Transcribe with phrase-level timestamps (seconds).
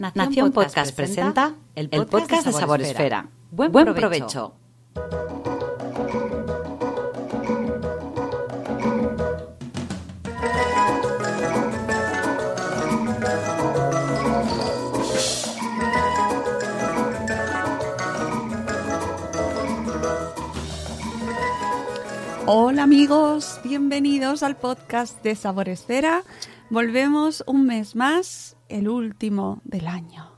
[0.00, 3.28] Nación Podcast presenta el podcast de Sabor Esfera.
[3.50, 4.54] Buen provecho.
[22.46, 26.24] Hola amigos, bienvenidos al podcast de Sabor Esfera.
[26.70, 30.32] Volvemos un mes más, el último del año.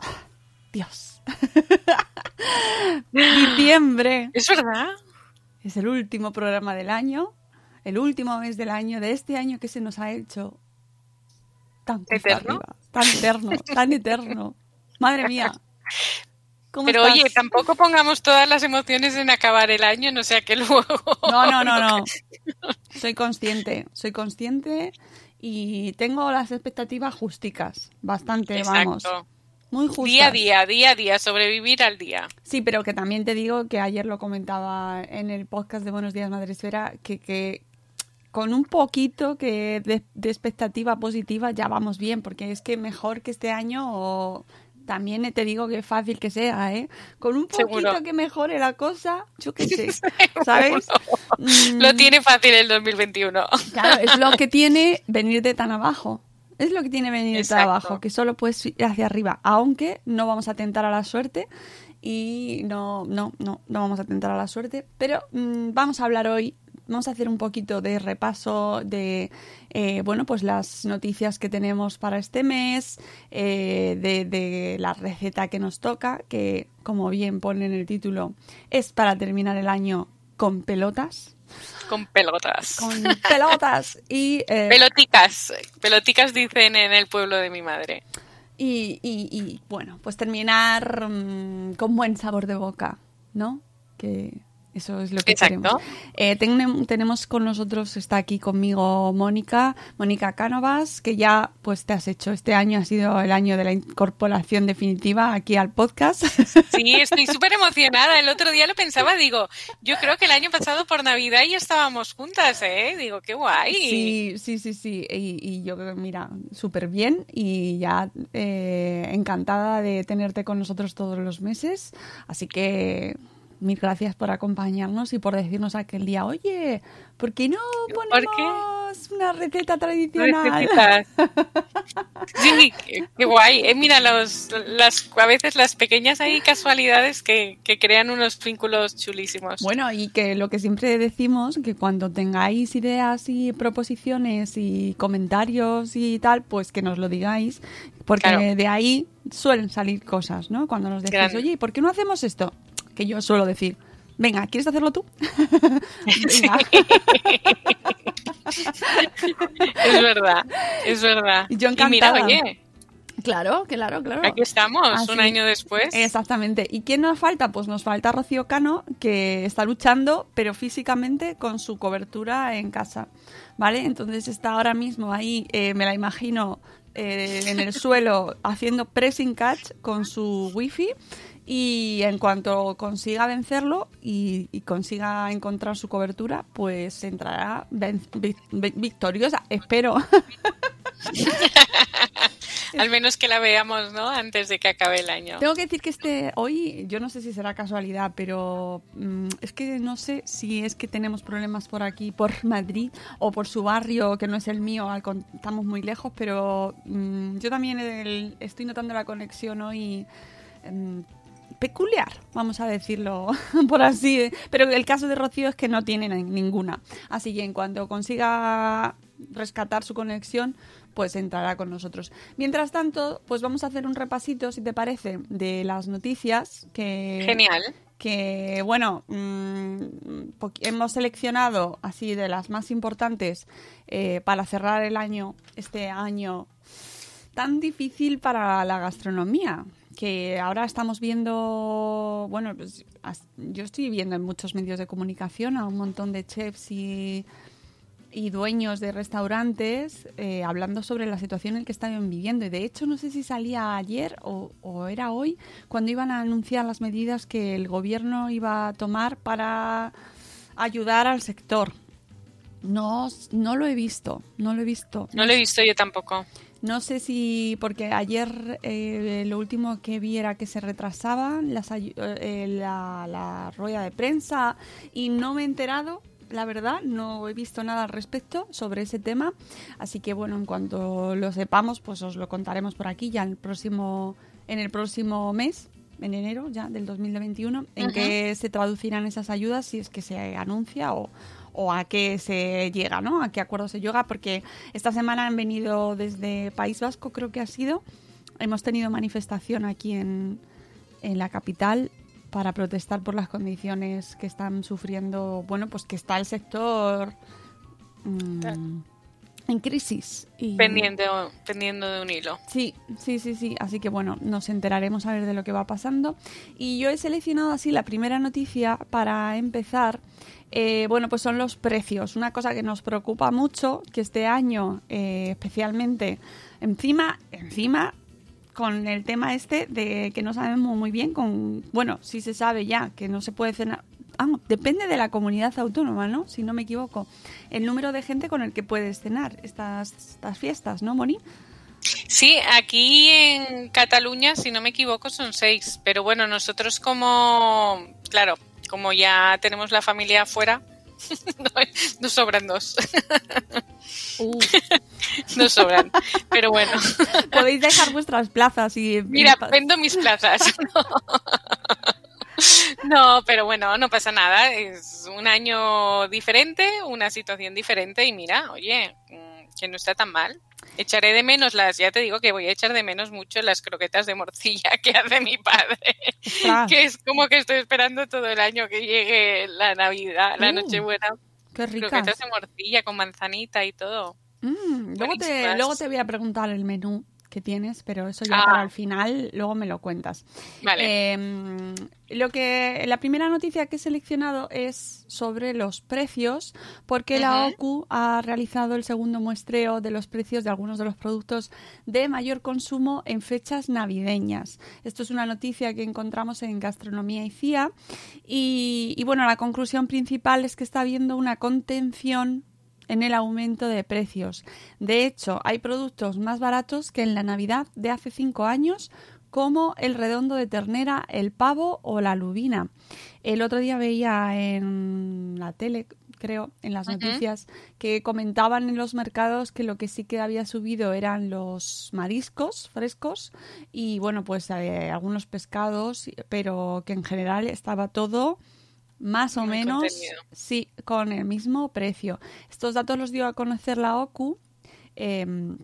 [0.72, 1.22] Dios.
[3.12, 4.30] Diciembre.
[4.32, 4.88] ¿Es verdad?
[5.62, 7.32] Es el último programa del año,
[7.84, 10.58] el último mes del año, de este año que se nos ha hecho
[11.84, 12.54] tan ¿Eterno?
[12.54, 14.56] arriba, tan eterno, tan eterno.
[14.98, 15.52] Madre mía.
[16.72, 17.18] ¿Cómo Pero estás?
[17.18, 20.82] oye, tampoco pongamos todas las emociones en acabar el año, no sea que luego...
[21.30, 22.04] No, no, no, no.
[22.98, 24.92] Soy consciente, soy consciente
[25.44, 29.04] y tengo las expectativas justicas, bastante, vamos.
[29.04, 29.26] Exacto.
[29.72, 30.04] Muy justas.
[30.04, 32.28] Día a día, día a día, sobrevivir al día.
[32.42, 36.14] Sí, pero que también te digo que ayer lo comentaba en el podcast de Buenos
[36.14, 37.62] Días Madresfera, que, que
[38.30, 43.22] con un poquito que de, de expectativa positiva ya vamos bien, porque es que mejor
[43.22, 44.46] que este año o
[44.86, 46.88] también te digo que es fácil que sea, ¿eh?
[47.18, 48.02] Con un poquito Seguro.
[48.02, 49.90] que mejore la cosa, yo qué sé,
[50.44, 50.86] ¿sabes?
[51.38, 53.44] Lo Mm, tiene fácil el 2021.
[53.72, 56.22] Claro, es lo que tiene venir de tan abajo.
[56.58, 60.00] Es lo que tiene venir de tan abajo, que solo puedes ir hacia arriba, aunque
[60.04, 61.48] no vamos a tentar a la suerte
[62.00, 64.86] y no, no, no, no vamos a tentar a la suerte.
[64.98, 66.54] Pero mm, vamos a hablar hoy,
[66.92, 69.30] vamos a hacer un poquito de repaso de,
[69.70, 72.98] eh, bueno, pues las noticias que tenemos para este mes,
[73.30, 78.34] eh, de, de la receta que nos toca, que como bien pone en el título,
[78.70, 81.36] es para terminar el año con pelotas
[81.88, 82.76] Con pelotas.
[82.76, 82.90] con
[83.28, 85.52] pelotas y, eh, Peloticas.
[85.80, 88.02] Peloticas dicen en el pueblo de mi madre.
[88.58, 92.98] y, y- y, bueno, pues terminar mm, con buen sabor de boca,
[93.34, 93.60] ¿no?
[93.98, 94.32] Que
[94.74, 95.60] eso es lo que Exacto.
[95.60, 95.82] queremos.
[96.16, 101.92] Eh, tenem- tenemos con nosotros, está aquí conmigo Mónica, Mónica Cánovas, que ya pues te
[101.92, 106.22] has hecho, este año ha sido el año de la incorporación definitiva aquí al podcast.
[106.24, 108.18] Sí, estoy súper emocionada.
[108.18, 109.48] El otro día lo pensaba, digo,
[109.82, 112.96] yo creo que el año pasado por Navidad ya estábamos juntas, ¿eh?
[112.98, 113.74] Digo, qué guay.
[113.74, 115.06] Sí, sí, sí, sí.
[115.10, 120.94] Y, y yo creo mira, súper bien y ya eh, encantada de tenerte con nosotros
[120.94, 121.92] todos los meses.
[122.26, 123.16] Así que
[123.62, 126.82] mil gracias por acompañarnos y por decirnos aquel día, oye,
[127.16, 127.58] ¿por qué no
[127.94, 128.36] ¿Por ponemos
[129.08, 129.14] qué?
[129.14, 131.06] una receta tradicional?
[132.36, 133.62] Sí, qué, qué guay.
[133.64, 138.96] Eh, mira, los, las, a veces las pequeñas ahí casualidades que, que crean unos vínculos
[138.96, 139.60] chulísimos.
[139.60, 145.96] Bueno, y que lo que siempre decimos, que cuando tengáis ideas y proposiciones y comentarios
[145.96, 147.60] y tal, pues que nos lo digáis,
[148.04, 148.54] porque Claro.
[148.54, 150.66] de ahí suelen salir cosas, ¿no?
[150.68, 151.38] Cuando nos decís, Grande.
[151.38, 152.52] oye, ¿por qué no hacemos esto?
[152.94, 153.76] Que yo suelo decir,
[154.18, 155.04] venga, ¿quieres hacerlo tú?
[156.06, 156.58] Venga.
[159.84, 160.46] Es verdad,
[160.86, 161.46] es verdad.
[161.48, 162.24] Y yo mira, encantada.
[162.26, 162.58] oye,
[163.22, 164.22] Claro, claro, claro.
[164.26, 165.94] aquí estamos, Así- un año después.
[165.94, 166.66] Exactamente.
[166.68, 167.52] ¿Y quién nos falta?
[167.52, 173.08] Pues nos falta Rocío Cano, que está luchando, pero físicamente con su cobertura en casa.
[173.58, 173.84] ¿Vale?
[173.84, 176.58] Entonces está ahora mismo ahí, eh, me la imagino,
[176.94, 180.88] eh, en el suelo haciendo pressing catch con su wifi.
[181.54, 188.08] Y en cuanto consiga vencerlo y, y consiga encontrar su cobertura, pues entrará vic-
[188.50, 189.96] vic- victoriosa, espero.
[192.78, 194.08] Al menos que la veamos, ¿no?
[194.08, 195.38] Antes de que acabe el año.
[195.40, 199.52] Tengo que decir que este hoy, yo no sé si será casualidad, pero mm, es
[199.52, 203.62] que no sé si es que tenemos problemas por aquí, por Madrid o por su
[203.62, 205.02] barrio, que no es el mío, al
[205.34, 210.06] estamos muy lejos, pero mm, yo también el- estoy notando la conexión hoy
[210.64, 211.00] mm,
[211.62, 213.28] peculiar, vamos a decirlo
[213.68, 214.30] por así.
[214.50, 216.80] Pero el caso de Rocío es que no tiene ni- ninguna.
[217.08, 218.94] Así que en cuanto consiga
[219.30, 220.56] rescatar su conexión,
[220.94, 222.10] pues entrará con nosotros.
[222.36, 227.22] Mientras tanto, pues vamos a hacer un repasito, si te parece, de las noticias que
[227.24, 227.62] Genial.
[227.98, 230.32] que bueno mm,
[230.62, 233.46] hemos seleccionado así de las más importantes
[233.86, 236.48] eh, para cerrar el año este año
[237.34, 239.64] tan difícil para la gastronomía
[239.96, 242.84] que ahora estamos viendo, bueno, pues
[243.36, 247.24] yo estoy viendo en muchos medios de comunicación a un montón de chefs y,
[248.10, 252.44] y dueños de restaurantes eh, hablando sobre la situación en que están viviendo.
[252.44, 256.20] Y de hecho, no sé si salía ayer o, o, era hoy cuando iban a
[256.20, 259.92] anunciar las medidas que el gobierno iba a tomar para
[260.56, 261.72] ayudar al sector.
[262.62, 265.08] No, no lo he visto, no lo he visto.
[265.12, 266.24] No lo he visto yo tampoco.
[266.62, 271.70] No sé si, porque ayer eh, lo último que vi era que se retrasaban las,
[271.72, 274.56] eh, la, la rueda de prensa
[274.94, 278.98] y no me he enterado la verdad, no he visto nada al respecto sobre ese
[278.98, 279.32] tema.
[279.78, 283.30] Así que bueno, en cuanto lo sepamos, pues os lo contaremos por aquí ya en
[283.30, 284.16] el próximo,
[284.48, 285.68] en el próximo mes,
[286.00, 290.36] en enero ya del 2021, en qué se traducirán esas ayudas, si es que se
[290.36, 291.10] anuncia o,
[291.52, 293.22] o a qué se llega, ¿no?
[293.22, 297.40] A qué acuerdo se llega, porque esta semana han venido desde País Vasco, creo que
[297.40, 297.82] ha sido.
[298.38, 300.40] Hemos tenido manifestación aquí en,
[301.02, 301.90] en la capital
[302.30, 307.12] para protestar por las condiciones que están sufriendo, bueno, pues que está el sector
[308.04, 308.80] mm,
[309.52, 310.26] en crisis.
[310.38, 310.56] Y...
[310.56, 311.04] Pendiente,
[311.46, 312.38] pendiendo de un hilo.
[312.48, 313.54] Sí, sí, sí, sí.
[313.60, 316.16] Así que bueno, nos enteraremos a ver de lo que va pasando.
[316.58, 320.00] Y yo he seleccionado así la primera noticia para empezar.
[320.50, 322.16] Eh, bueno, pues son los precios.
[322.16, 326.18] Una cosa que nos preocupa mucho, que este año eh, especialmente,
[326.60, 327.94] encima, encima,
[328.52, 332.66] con el tema este de que no sabemos muy bien, con, bueno, si se sabe
[332.66, 333.82] ya que no se puede cenar,
[334.18, 336.28] ah, depende de la comunidad autónoma, ¿no?
[336.28, 337.06] Si no me equivoco,
[337.50, 341.18] el número de gente con el que puedes cenar estas, estas fiestas, ¿no, Moni?
[342.08, 345.80] Sí, aquí en Cataluña, si no me equivoco, son seis.
[345.84, 348.34] Pero bueno, nosotros como, claro,
[348.68, 350.62] como ya tenemos la familia afuera,
[352.00, 352.76] nos sobran dos.
[354.18, 354.38] Uh.
[355.36, 355.90] nos sobran,
[356.30, 356.72] pero bueno.
[357.30, 359.02] Podéis dejar vuestras plazas y...
[359.02, 360.54] Mira, vendo mis plazas.
[360.74, 360.82] No,
[363.26, 364.52] pero bueno, no pasa nada.
[364.52, 370.10] Es un año diferente, una situación diferente y mira, oye, mm, que no está tan
[370.10, 370.40] mal.
[370.78, 373.60] Echaré de menos las, ya te digo que voy a echar de menos mucho las
[373.62, 375.78] croquetas de morcilla que hace mi padre.
[376.68, 380.52] Que es como que estoy esperando todo el año que llegue la Navidad, la uh,
[380.52, 381.08] Nochebuena.
[381.54, 381.90] Qué ricas.
[381.90, 384.16] Croquetas de morcilla con manzanita y todo.
[384.40, 388.44] Mm, luego, te, luego te voy a preguntar el menú que tienes, pero eso ya
[388.44, 388.64] para ah.
[388.64, 390.26] el final, luego me lo cuentas.
[390.62, 391.12] Vale.
[391.12, 391.74] Em,
[392.10, 397.86] lo que la primera noticia que he seleccionado es sobre los precios, porque la OCU
[397.88, 401.50] ha realizado el segundo muestreo de los precios de algunos de los productos
[401.86, 404.60] de mayor consumo en fechas navideñas.
[404.84, 407.72] Esto es una noticia que encontramos en Gastronomía y CIA
[408.26, 412.44] y, y bueno, la conclusión principal es que está habiendo una contención
[412.88, 414.44] en el aumento de precios.
[414.78, 418.90] De hecho, hay productos más baratos que en la Navidad de hace cinco años,
[419.32, 422.68] como el redondo de ternera, el pavo o la lubina.
[423.22, 425.86] El otro día veía en la tele,
[426.18, 427.46] creo, en las noticias,
[427.78, 432.68] que comentaban en los mercados que lo que sí que había subido eran los mariscos
[432.68, 433.32] frescos
[433.72, 438.38] y, bueno, pues eh, algunos pescados, pero que en general estaba todo
[439.02, 440.00] más o menos,
[440.30, 442.20] sí, con el mismo precio.
[442.48, 444.38] Estos datos los dio a conocer la OCU
[444.94, 445.58] em,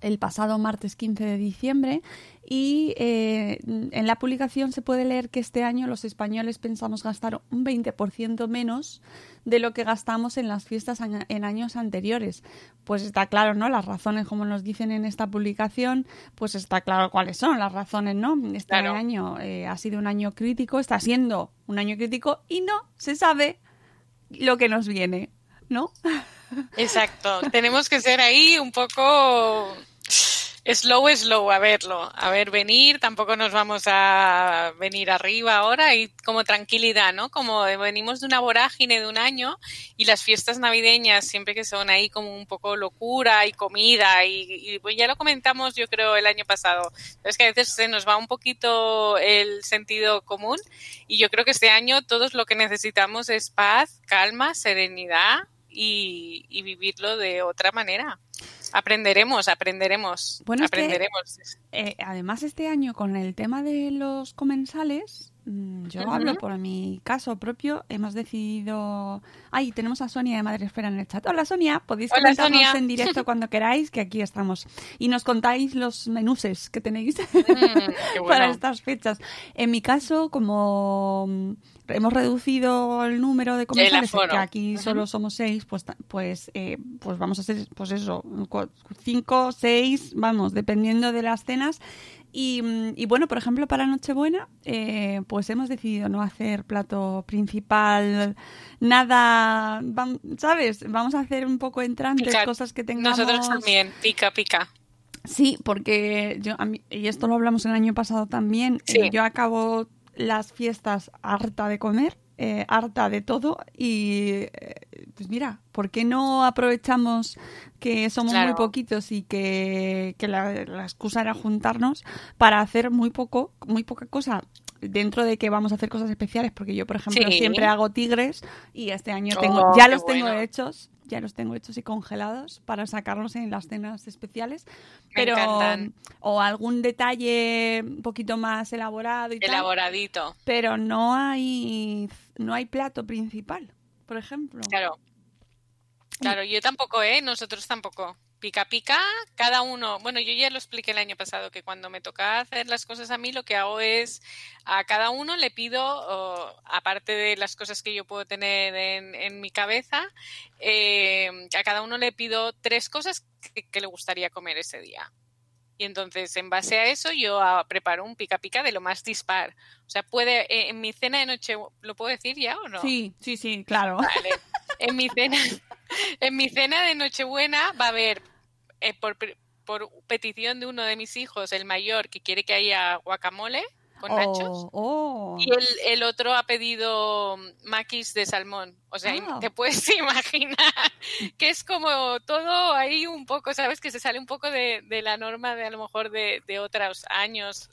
[0.00, 2.02] el pasado martes 15 de diciembre
[2.46, 7.40] y eh, en la publicación se puede leer que este año los españoles pensamos gastar
[7.50, 9.00] un 20% menos
[9.44, 12.42] de lo que gastamos en las fiestas en años anteriores.
[12.84, 13.68] Pues está claro, ¿no?
[13.68, 18.14] Las razones, como nos dicen en esta publicación, pues está claro cuáles son las razones,
[18.14, 18.36] ¿no?
[18.54, 22.88] Este año eh, ha sido un año crítico, está siendo un año crítico y no
[22.96, 23.58] se sabe
[24.30, 25.30] lo que nos viene,
[25.68, 25.92] ¿no?
[26.76, 27.40] Exacto.
[27.50, 29.74] Tenemos que ser ahí un poco
[30.72, 36.08] slow, slow, a verlo, a ver venir, tampoco nos vamos a venir arriba ahora y
[36.24, 37.30] como tranquilidad, ¿no?
[37.30, 39.58] Como venimos de una vorágine de un año
[39.96, 44.78] y las fiestas navideñas siempre que son ahí como un poco locura y comida y,
[44.80, 46.92] pues ya lo comentamos yo creo el año pasado,
[47.24, 50.58] es que a veces se nos va un poquito el sentido común
[51.06, 56.46] y yo creo que este año todos lo que necesitamos es paz, calma, serenidad y,
[56.48, 58.18] y vivirlo de otra manera.
[58.74, 60.42] Aprenderemos, aprenderemos.
[60.46, 61.38] Bueno, aprenderemos.
[61.70, 67.00] Eh, además, este año con el tema de los comensales, mm, yo hablo por mi
[67.04, 69.22] caso propio, hemos decidido...
[69.50, 71.26] Ay, tenemos a Sonia de Madre Esfera en el chat.
[71.26, 72.78] Hola Sonia, podéis Hola, comentarnos Sonia.
[72.78, 74.66] en directo cuando queráis, que aquí estamos.
[74.98, 79.18] Y nos contáis los menuses que tenéis Mm, para estas fechas.
[79.54, 81.52] En mi caso, como mm,
[81.88, 87.18] hemos reducido el número de comensales, que aquí solo somos seis, pues, pues, eh, pues
[87.18, 88.24] vamos a hacer, pues eso,
[89.02, 91.80] cinco, seis, vamos, dependiendo de las cenas.
[92.36, 97.22] Y, mm, y bueno, por ejemplo, para Nochebuena, eh, pues hemos decidido no hacer plato
[97.28, 98.34] principal,
[98.80, 99.80] nada,
[100.38, 100.84] ¿sabes?
[100.90, 103.18] Vamos a hacer un poco entrantes, Pica- cosas que tengamos.
[103.18, 104.68] Nosotros también, pica, pica.
[105.24, 108.98] Sí, porque yo, a mí- y esto lo hablamos el año pasado también, Sí.
[108.98, 109.86] eh, yo acabo
[110.16, 114.74] las fiestas harta de comer, eh, harta de todo y eh,
[115.14, 117.38] pues mira, ¿por qué no aprovechamos
[117.78, 122.04] que somos muy poquitos y que, que la, la excusa era juntarnos
[122.38, 124.42] para hacer muy poco, muy poca cosa?
[124.80, 127.38] Dentro de que vamos a hacer cosas especiales, porque yo, por ejemplo, Sí.
[127.38, 128.42] siempre hago tigres
[128.74, 132.60] y este año Oh, tengo, ya los tengo hechos, ya los tengo hechos y congelados
[132.66, 134.66] para sacarlos en las cenas especiales
[135.14, 135.36] pero
[136.20, 140.34] o algún detalle un poquito más elaborado y tal, Elaboradito.
[140.44, 143.72] pero no hay no hay plato principal,
[144.06, 144.60] por ejemplo.
[144.68, 144.98] Claro.
[146.20, 147.20] Claro, yo tampoco, ¿eh?
[147.22, 148.16] Nosotros tampoco.
[148.38, 148.98] Pica, pica,
[149.36, 149.98] cada uno.
[150.00, 153.10] Bueno, yo ya lo expliqué el año pasado, que cuando me toca hacer las cosas
[153.10, 154.22] a mí, lo que hago es
[154.64, 155.82] a cada uno le pido,
[156.64, 160.04] aparte de las cosas que yo puedo tener en, en mi cabeza,
[160.60, 163.24] eh, a cada uno le pido tres cosas
[163.70, 165.10] que le gustaría comer ese día.
[165.76, 169.02] Y entonces, en base a eso, yo ah, preparo un pica pica de lo más
[169.02, 169.54] dispar.
[169.86, 172.80] O sea, puede, eh, en mi cena de noche, ¿lo puedo decir ya o no?
[172.80, 173.96] Sí, sí, sí, claro.
[173.96, 174.30] Vale.
[174.78, 175.36] En mi cena,
[176.20, 178.22] en mi cena de Nochebuena va a haber,
[178.80, 179.16] eh, por,
[179.64, 183.64] por petición de uno de mis hijos, el mayor, que quiere que haya guacamole
[184.00, 184.66] con nachos.
[184.72, 185.36] Oh, oh.
[185.38, 188.76] Y el, el otro ha pedido maquis de salmón.
[188.90, 189.38] O sea, Ah.
[189.40, 190.72] te puedes imaginar
[191.38, 193.80] que es como todo ahí un poco, ¿sabes?
[193.80, 196.58] Que se sale un poco de, de la norma de a lo mejor de, de
[196.58, 197.68] otros años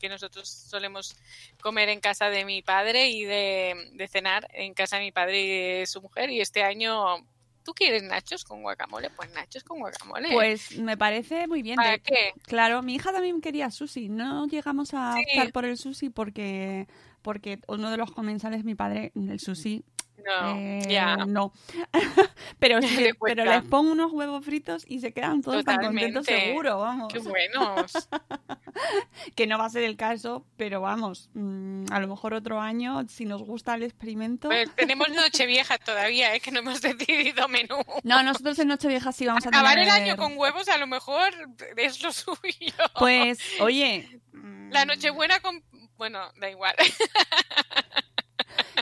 [0.00, 1.16] que nosotros solemos
[1.62, 5.40] comer en casa de mi padre y de, de cenar en casa de mi padre
[5.40, 5.48] y
[5.80, 6.28] de su mujer.
[6.30, 7.16] Y este año,
[7.64, 9.10] ¿tú quieres nachos con guacamole?
[9.10, 10.28] Pues nachos con guacamole.
[10.32, 11.76] Pues me parece muy bien.
[11.76, 12.32] ¿Para qué?
[12.44, 14.08] Claro, mi hija también quería sushi.
[14.08, 15.22] No llegamos a Sí.
[15.30, 16.86] optar por el sushi porque
[17.22, 19.82] porque uno de los comensales, mi padre, el sushi,
[20.24, 21.52] No, eh, no.
[22.58, 26.78] pero, sí, pero les pongo unos huevos fritos y se quedan todos tan contentos seguro,
[26.78, 27.12] vamos.
[27.12, 28.08] Qué buenos.
[29.36, 33.06] que no va a ser el caso, pero vamos, mm, a lo mejor otro año,
[33.08, 34.48] si nos gusta el experimento.
[34.48, 36.40] Pues tenemos Nochevieja todavía, ¿eh?
[36.40, 37.76] que no hemos decidido menú.
[38.02, 41.32] No, nosotros en Nochevieja sí vamos a Acabar el año con huevos a lo mejor
[41.76, 42.74] es lo suyo.
[42.98, 44.20] Pues, oye.
[44.32, 45.62] mm, La Nochebuena con...
[45.96, 46.74] Bueno, da igual.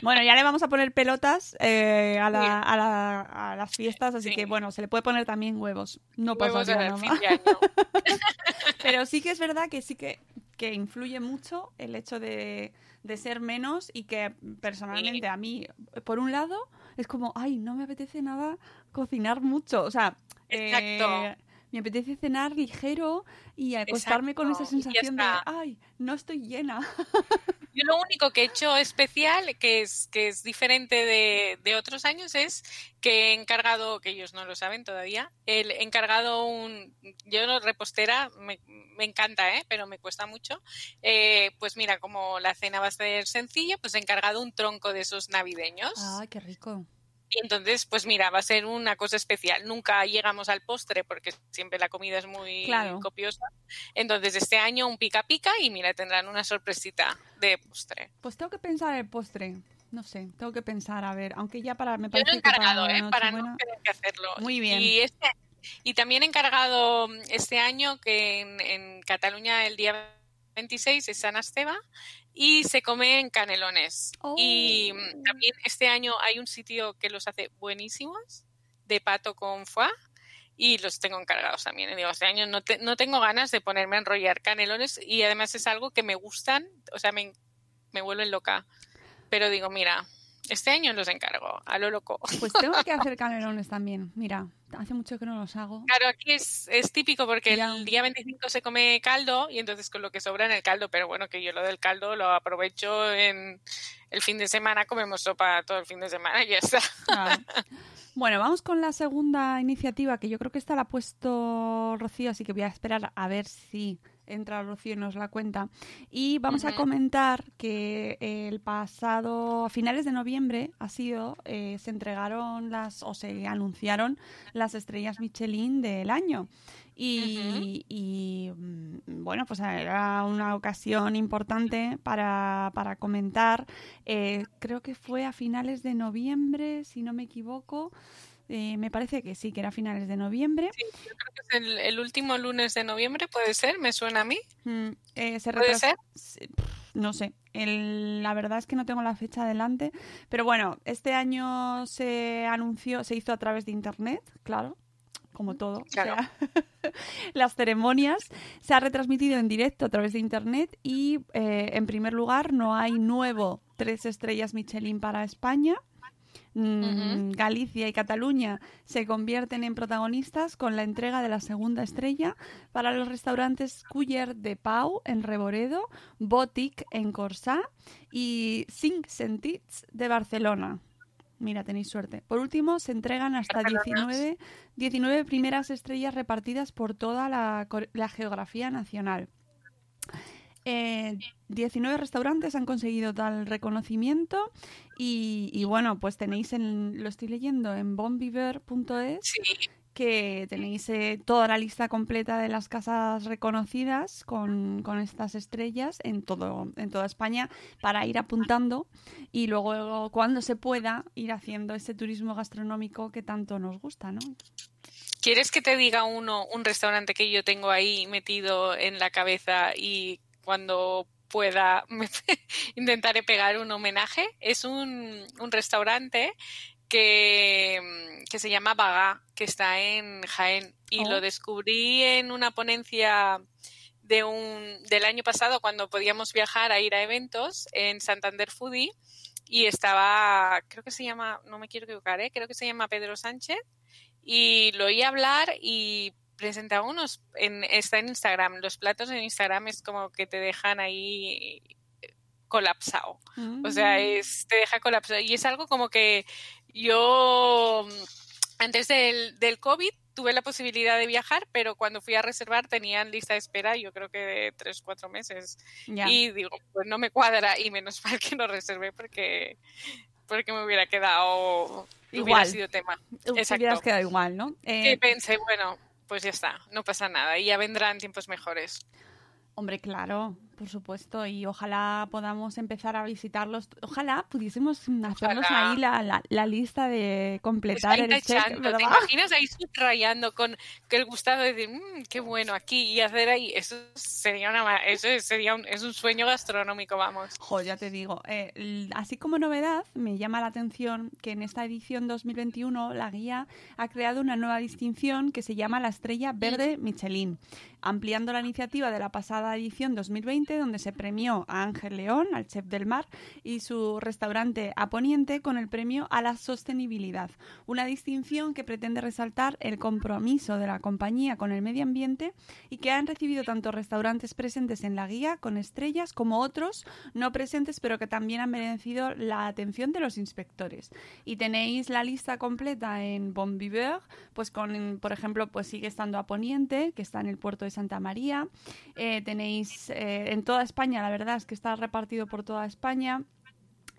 [0.01, 4.15] Bueno, ya le vamos a poner pelotas eh, a, la- a, la- a las fiestas,
[4.15, 4.35] así Sí.
[4.35, 5.99] que bueno, se le puede poner también huevos.
[6.17, 6.97] No pasa huevos nada.
[7.17, 7.39] de año.
[8.81, 10.19] Pero sí que es verdad que sí que,
[10.57, 15.25] que influye mucho el hecho de, de ser menos y que personalmente Sí.
[15.25, 15.67] a mí,
[16.03, 16.57] por un lado,
[16.97, 18.57] es como, ay, no me apetece nada
[18.91, 19.83] cocinar mucho.
[19.83, 20.17] O sea,
[20.49, 21.23] Exacto.
[21.25, 21.37] eh,
[21.73, 23.25] me apetece cenar ligero
[23.55, 26.79] y acostarme con esa sensación de, ay, no estoy llena.
[27.73, 32.05] Yo lo único que he hecho especial, que es, que es diferente de, de otros
[32.05, 32.63] años, es
[33.01, 37.59] que he encargado, que ellos no lo saben todavía, el, he encargado un, yo no
[37.59, 39.65] repostera, me, me encanta, ¿eh?
[39.67, 40.61] pero me cuesta mucho.
[41.01, 44.93] Eh, pues mira, como la cena va a ser sencilla, pues he encargado un tronco
[44.93, 45.93] de esos navideños.
[46.19, 46.85] Ay, qué rico.
[47.35, 49.65] Y entonces, pues mira, va a ser una cosa especial.
[49.65, 52.99] Nunca llegamos al postre porque siempre la comida es muy Claro.
[52.99, 53.45] copiosa.
[53.95, 58.11] Entonces, este año un pica pica y mira, tendrán una sorpresita de postre.
[58.21, 59.55] Pues tengo que pensar el postre.
[59.91, 62.41] No sé, tengo que pensar, a ver, aunque ya para me Yo parece lo he
[62.41, 63.03] que para encargado, ¿eh?
[63.11, 64.29] Para no tener que hacerlo.
[64.39, 64.81] Muy bien.
[64.81, 65.27] Y, este,
[65.83, 70.09] y también he encargado este año que en, en Cataluña el día
[70.55, 71.75] 26 es San Esteba
[72.33, 74.11] y se come en canelones.
[74.21, 74.35] Oh.
[74.37, 78.45] Y mm, también este año hay un sitio que los hace buenísimos
[78.85, 79.89] de pato con foie
[80.55, 81.89] y los tengo encargados también.
[81.91, 85.23] Y digo, este año no, te- no tengo ganas de ponerme a enrollar canelones y
[85.23, 87.33] además es algo que me gustan, o sea, me,
[87.91, 88.65] me vuelven loca.
[89.29, 90.05] Pero digo, mira,
[90.49, 92.19] este año los encargo, a lo loco.
[92.39, 94.11] Pues tengo que hacer canelones también.
[94.15, 95.83] Mira, hace mucho que no los hago.
[95.85, 97.75] Claro, aquí es, es típico porque Ya.
[97.75, 100.89] el día 25 se come caldo y entonces con lo que sobra en el caldo,
[100.89, 103.59] pero bueno, que yo lo del caldo lo aprovecho en
[104.09, 106.79] el fin de semana, comemos sopa todo el fin de semana y ya está.
[107.05, 107.41] Claro.
[108.15, 112.29] Bueno, vamos con la segunda iniciativa, que yo creo que esta la ha puesto Rocío,
[112.29, 115.69] así que voy a esperar a ver si entra Rocío y nos la cuenta.
[116.09, 121.89] Y vamos a comentar que el pasado, a finales de noviembre, ha sido, eh, se
[121.89, 124.17] entregaron las, o se anunciaron
[124.53, 126.47] las estrellas Michelin del año.
[126.95, 133.65] Y, y, mm, bueno, pues era una ocasión importante para, para comentar.
[134.05, 137.91] Eh, creo que fue a finales de noviembre, si no me equivoco.
[138.55, 140.69] Eh, me parece que sí, que era a finales de noviembre.
[140.77, 143.79] Sí, yo creo que es el, el último lunes de noviembre, ¿puede ser?
[143.79, 144.37] ¿Me suena a mí?
[144.63, 145.95] Mm, eh, se ¿Puede ser?
[146.93, 149.91] No sé, El- la verdad es que no tengo la fecha adelante,
[150.29, 154.77] pero bueno, este año se anunció, se hizo a través de internet, claro,
[155.31, 155.79] como todo.
[155.79, 156.13] o Claro.
[156.21, 156.31] sea,
[157.33, 158.19] las ceremonias
[158.61, 162.75] se ha retransmitido en directo a través de internet y eh, en primer lugar no
[162.75, 165.73] hay nuevo tres estrellas Michelin para España.
[166.55, 172.35] Mm, Galicia y Cataluña se convierten en protagonistas con la entrega de la segunda estrella
[172.71, 177.61] para los restaurantes Culler de Pau en Reboredo, Botic en Corsá
[178.11, 180.79] y Cinc Sentits de Barcelona.
[181.39, 182.23] Mira, tenéis suerte.
[182.27, 184.07] Por último, se entregan hasta Barcelona.
[184.13, 184.37] 19,
[184.75, 189.27] 19 primeras estrellas repartidas por toda la geografía nacional.
[190.65, 191.17] Eh,
[191.49, 194.51] 19 restaurantes han conseguido tal reconocimiento
[194.97, 199.41] y, y bueno, pues tenéis, en, lo estoy leyendo en bonviver.es, Sí,
[199.93, 205.99] que tenéis eh, toda la lista completa de las casas reconocidas con, con estas estrellas
[206.03, 207.49] en, todo, en toda España
[207.81, 208.87] para ir apuntando
[209.31, 214.19] y luego cuando se pueda ir haciendo ese turismo gastronómico que tanto nos gusta, ¿no?
[215.21, 219.73] ¿Quieres que te diga uno, un restaurante que yo tengo ahí metido en la cabeza
[219.73, 222.09] y cuando pueda me-
[222.75, 224.27] intentaré pegar un homenaje?
[224.39, 226.33] Es un, un restaurante
[226.89, 230.75] que, que se llama Bagá, que está en Jaén.
[230.89, 231.09] Y Oh.
[231.09, 233.41] lo descubrí en una ponencia
[234.03, 238.91] de un, del año pasado cuando podíamos viajar a ir a eventos en Santander Foodie
[239.47, 242.29] y estaba, creo que se llama, no me quiero equivocar, ¿eh?
[242.31, 243.57] creo que se llama Pedro Sánchez
[244.23, 249.69] y lo oí hablar y presentaba unos, en, está en Instagram, los platos en Instagram
[249.69, 251.61] es como que te dejan ahí
[252.49, 253.17] colapsado.
[253.63, 255.21] O sea, es, te deja colapsado.
[255.21, 256.25] Y es algo como que
[256.67, 258.03] yo, mm,
[258.59, 263.09] antes del, del COVID, tuve la posibilidad de viajar, pero cuando fui a reservar tenían
[263.09, 265.57] lista de espera, yo creo que de tres, cuatro meses.
[265.87, 269.57] Y digo, pues no me cuadra y menos mal que no reservé porque,
[270.27, 272.47] porque me hubiera quedado, hubiera Igual.
[272.47, 272.99] sido tema.
[273.23, 273.81] Te hubieras exacto.
[273.81, 274.49] quedado igual, ¿no?
[274.61, 275.79] Y Eh, pensé, bueno,
[276.13, 278.85] pues ya está, no pasa nada y ya vendrán tiempos mejores.
[279.55, 283.67] Hombre, claro, por supuesto, y ojalá podamos empezar a visitarlos.
[283.81, 285.71] Ojalá pudiésemos hacernos Ojalá.
[285.71, 288.77] ahí la, la, la lista de completar Está el check, ¿verdad?
[288.77, 290.55] ¿Te imaginas ahí subrayando con
[290.87, 293.51] que el gustado de decir, "Mm, qué bueno aquí y hacer ahí?
[293.55, 297.29] Eso sería una eso sería un, es un sueño gastronómico, vamos.
[297.39, 298.21] Jo, ya te digo.
[298.27, 303.47] eh, así como novedad, me llama la atención que en esta edición 2021 la guía
[303.77, 307.37] ha creado una nueva distinción que se llama la Estrella Verde Michelin,
[307.81, 312.47] ampliando la iniciativa de la pasada edición 2020, donde se premió a Ángel León, al
[312.47, 313.07] chef del mar,
[313.43, 317.31] y su restaurante a Poniente con el premio a la sostenibilidad.
[317.65, 322.33] Una distinción que pretende resaltar el compromiso de la compañía con el medio ambiente
[322.69, 327.31] y que han recibido tanto restaurantes presentes en la guía con estrellas como otros no
[327.31, 330.91] presentes pero que también han merecido la atención de los inspectores.
[331.25, 334.01] Y tenéis la lista completa en Bon Viveur,
[334.33, 337.71] pues con, por ejemplo, pues sigue estando a Poniente, que está en el puerto de
[337.71, 338.47] Santa María.
[338.95, 343.23] Eh, tenéis eh, en toda España, la verdad es que está repartido por toda España.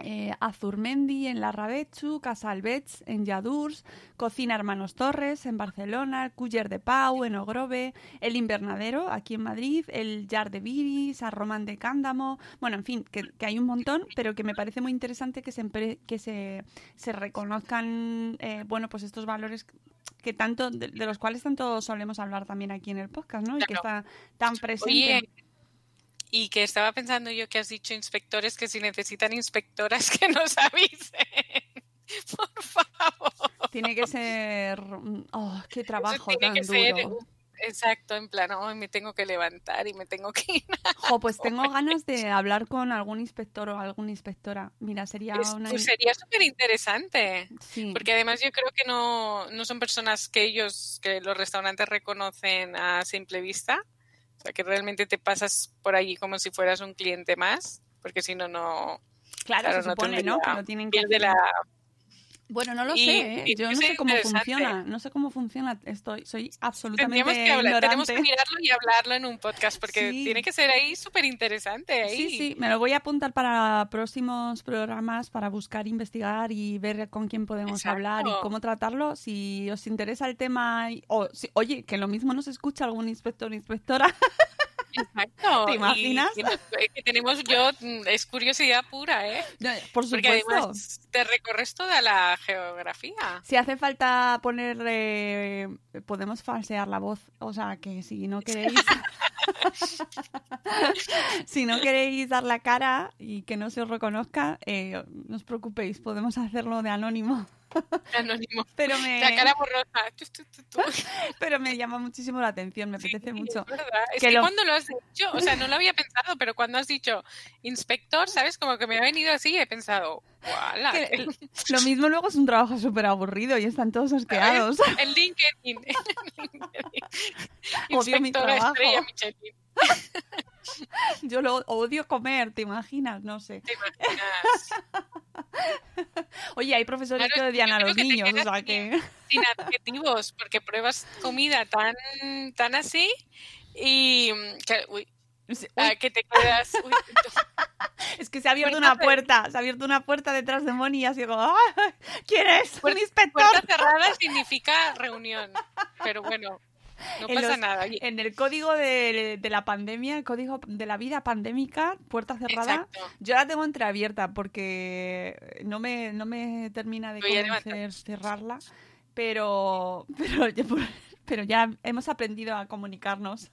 [0.00, 3.84] Eh, Azurmendi en Larrabechu, Casa Albets en Lladurs,
[4.16, 9.84] Cocina Hermanos Torres en Barcelona, Culler de Pau en Ogrove, El Invernadero aquí en Madrid,
[9.88, 13.66] el Yard de Viri, San Román de Cándamo, bueno, en fin, que, que hay un
[13.66, 15.64] montón, pero que me parece muy interesante que se,
[16.06, 16.64] que se,
[16.96, 19.64] se reconozcan, eh, bueno, pues estos valores
[20.22, 23.58] que tanto, de, de los cuales tanto solemos hablar también aquí en el podcast, ¿no?
[23.58, 24.04] Y que está
[24.38, 24.90] tan presente.
[24.90, 25.28] Oye,
[26.36, 30.58] y que estaba pensando yo que has dicho inspectores que si necesitan inspectoras que nos
[30.58, 31.20] avisen.
[32.36, 33.70] Por favor.
[33.70, 34.80] Tiene que ser.
[35.30, 37.18] Oh, qué Eso trabajo tiene tan que ser duro.
[37.60, 40.64] exacto, en plan, hoy me tengo que levantar y me tengo que ir.
[40.96, 44.72] Jo, pues tengo ganas de hablar con algún inspector o alguna inspectora.
[44.80, 45.70] Mira, sería una.
[45.70, 47.48] pues sería súper interesante.
[47.60, 47.92] Sí.
[47.92, 52.74] Porque además yo creo que no, no son personas que ellos, que los restaurantes reconocen
[52.74, 53.84] a simple vista.
[54.44, 58.34] Sea, que realmente te pasas por allí como si fueras un cliente más, porque si
[58.34, 59.00] no, no,
[59.46, 60.38] claro, claro, se no supone, ¿no?
[60.38, 61.28] Que lo tienen que pierde hacer.
[61.28, 61.34] la...
[62.54, 63.54] Bueno, no lo Y- sé, ¿eh?
[63.58, 67.80] yo no sé cómo funciona, no sé cómo funciona, estoy, soy absolutamente Tendríamos que hablar,
[67.82, 70.22] tenemos que mirarlo y hablarlo en un podcast porque Sí.
[70.22, 72.04] tiene que ser ahí súper interesante.
[72.04, 72.16] Ahí.
[72.16, 77.10] Sí, sí, me lo voy a apuntar para próximos programas para buscar, investigar y ver
[77.10, 77.96] con quién podemos Exacto.
[77.96, 79.16] hablar y cómo tratarlo.
[79.16, 83.50] Si os interesa el tema, o si- oye, que lo mismo nos escucha algún inspector
[83.50, 84.06] o inspectora,
[84.94, 85.64] Exacto.
[85.66, 86.30] ¿Te Y imaginas?
[86.94, 89.44] que, tenemos yo, mm, es curiosidad pura, ¿eh?
[89.92, 90.54] por Porque supuesto.
[90.54, 93.14] además te recorres toda la geografía.
[93.44, 95.68] Si hace falta poner, eh,
[96.06, 98.74] podemos falsear la voz, o sea que si no queréis,
[101.46, 105.44] si no queréis dar la cara y que no se os reconozca, eh, no os
[105.44, 107.46] preocupéis, podemos hacerlo de anónimo.
[108.16, 108.66] Anónimo.
[108.76, 109.84] Pero me, La cara borrosa.
[111.38, 113.60] Pero me llama muchísimo la atención, me apetece Sí, mucho.
[113.60, 114.04] Es, verdad.
[114.14, 116.54] Es Que que, lo- cuando lo has dicho, o sea, no lo había pensado, pero
[116.54, 117.24] cuando has dicho
[117.62, 118.58] inspector, ¿sabes?
[118.58, 120.22] Como que me ha venido así y he pensado,
[121.10, 121.26] el-
[121.70, 124.78] lo mismo luego es un trabajo súper aburrido y están todos asqueados.
[124.98, 125.78] El LinkedIn.
[127.96, 128.68] Odio mi trabajo.
[128.74, 129.54] estrella Michelin.
[131.22, 133.22] Yo lo odio comer, ¿te imaginas?
[133.22, 133.60] No sé.
[133.60, 134.70] ¿Te imaginas?
[136.56, 139.00] Oye, hay profesores Claro, que odian a los niños, o sea sin- que...
[139.28, 141.94] Sin adjetivos, porque pruebas comida tan,
[142.54, 143.10] tan así
[143.74, 144.32] y
[144.66, 145.08] que, uy,
[145.76, 146.72] ah, que te quedas...
[146.84, 146.92] uy,
[148.18, 150.72] es que se ha abierto puerta una puerta, se ha abierto una puerta detrás de
[150.72, 151.56] Moni y así como, ¡ah!
[152.26, 152.78] ¿quién es?
[152.82, 153.42] ¡Un inspector!
[153.42, 155.50] puerta cerrada significa reunión,
[156.02, 156.60] pero bueno,
[157.20, 157.84] no En pasa los- nada.
[157.88, 162.74] En el código de, de la pandemia, el código de la vida pandémica, puerta cerrada,
[162.74, 163.00] Exacto.
[163.20, 168.58] yo la tengo entreabierta porque no me, no me termina de convencer cerrarla,
[169.14, 170.64] pero, pero, ya,
[171.24, 173.50] pero ya hemos aprendido a comunicarnos.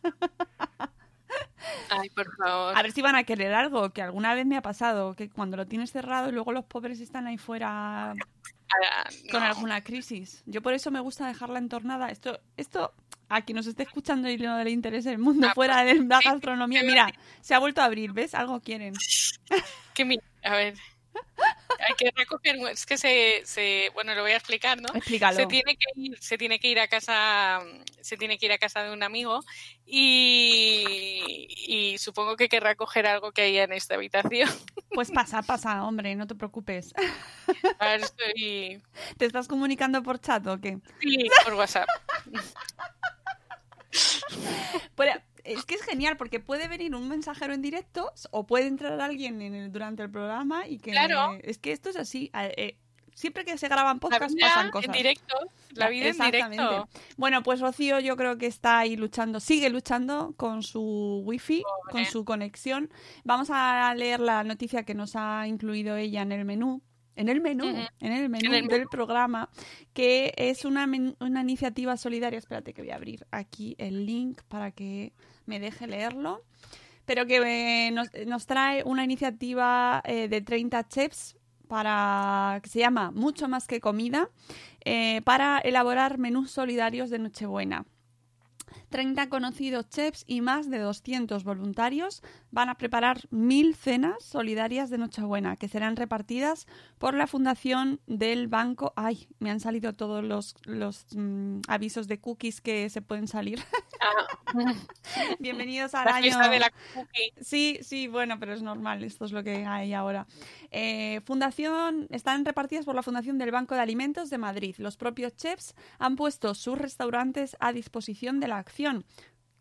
[1.89, 2.77] Ay, por favor.
[2.77, 5.57] A ver si van a querer algo, que alguna vez me ha pasado, que cuando
[5.57, 8.11] lo tienes cerrado y luego los pobres están ahí fuera
[8.73, 9.47] Ah, con no.
[9.47, 10.43] alguna crisis.
[10.45, 12.09] Yo por eso me gusta dejarla entornada.
[12.09, 12.93] Esto, esto
[13.33, 16.19] a quien nos esté escuchando y no le interese el mundo Ah, fuera de la
[16.23, 18.33] gastronomía, mira, se ha vuelto a abrir, ¿ves?
[18.35, 18.93] Algo quieren.
[19.93, 20.75] Que mi- a ver.
[21.85, 24.87] Hay que recoger, es que se, se, bueno, lo voy a explicar, ¿no?
[24.95, 25.35] Explícalo.
[25.37, 27.59] Se tiene que ir, se tiene que ir a casa,
[28.01, 29.41] se tiene que ir a casa de un amigo
[29.85, 34.49] y, y supongo que querrá coger algo que haya en esta habitación.
[34.93, 36.93] Pues pasa, pasa, hombre, no te preocupes.
[37.79, 38.81] A ver, estoy
[39.17, 40.79] ¿Te estás comunicando por chat o qué?
[40.99, 41.87] sí, por WhatsApp.
[44.95, 45.11] Pero
[45.43, 49.41] es que es genial porque puede venir un mensajero en directo o puede entrar alguien
[49.41, 51.37] en el- durante el programa y que Claro.
[51.43, 52.29] es que esto es así.
[52.33, 52.77] eh,
[53.13, 54.85] siempre que se graban podcasts pasan cosas.
[54.87, 55.35] en directo,
[55.71, 56.63] la vida en Exactamente.
[56.63, 56.89] directo.
[57.17, 61.91] Bueno, pues Rocío yo creo que está ahí luchando, sigue luchando con su wifi, Pobre.
[61.91, 62.89] con su conexión.
[63.23, 66.81] Vamos a leer la noticia que nos ha incluido ella en el menú.
[67.15, 67.65] En el menú,
[67.99, 69.49] en el menú En el del programa,
[69.93, 72.39] que es una, una iniciativa solidaria.
[72.39, 75.13] Espérate que voy a abrir aquí el link para que
[75.45, 76.43] me deje leerlo.
[77.05, 81.35] Pero que eh, nos, nos trae una iniciativa eh, de 30 chefs
[81.67, 84.29] para que se llama Mucho más que comida
[84.83, 87.85] eh, para elaborar menús solidarios de Nochebuena.
[88.91, 94.99] 30 conocidos chefs y más de 200 voluntarios van a preparar mil cenas solidarias de
[94.99, 96.67] Nochebuena que serán repartidas
[96.99, 98.93] por la Fundación del Banco.
[98.95, 103.63] Ay, me han salido todos los, los mm, avisos de cookies que se pueden salir.
[104.01, 104.53] Ah,
[105.39, 106.23] Bienvenidos al la año.
[106.23, 107.33] fiesta de la cookie.
[107.41, 110.27] Sí, sí, bueno, pero es normal, esto es lo que hay ahora.
[110.69, 114.75] Eh, fundación, están repartidas por la Fundación del Banco de Alimentos de Madrid.
[114.77, 118.80] Los propios chefs han puesto sus restaurantes a disposición de la acción,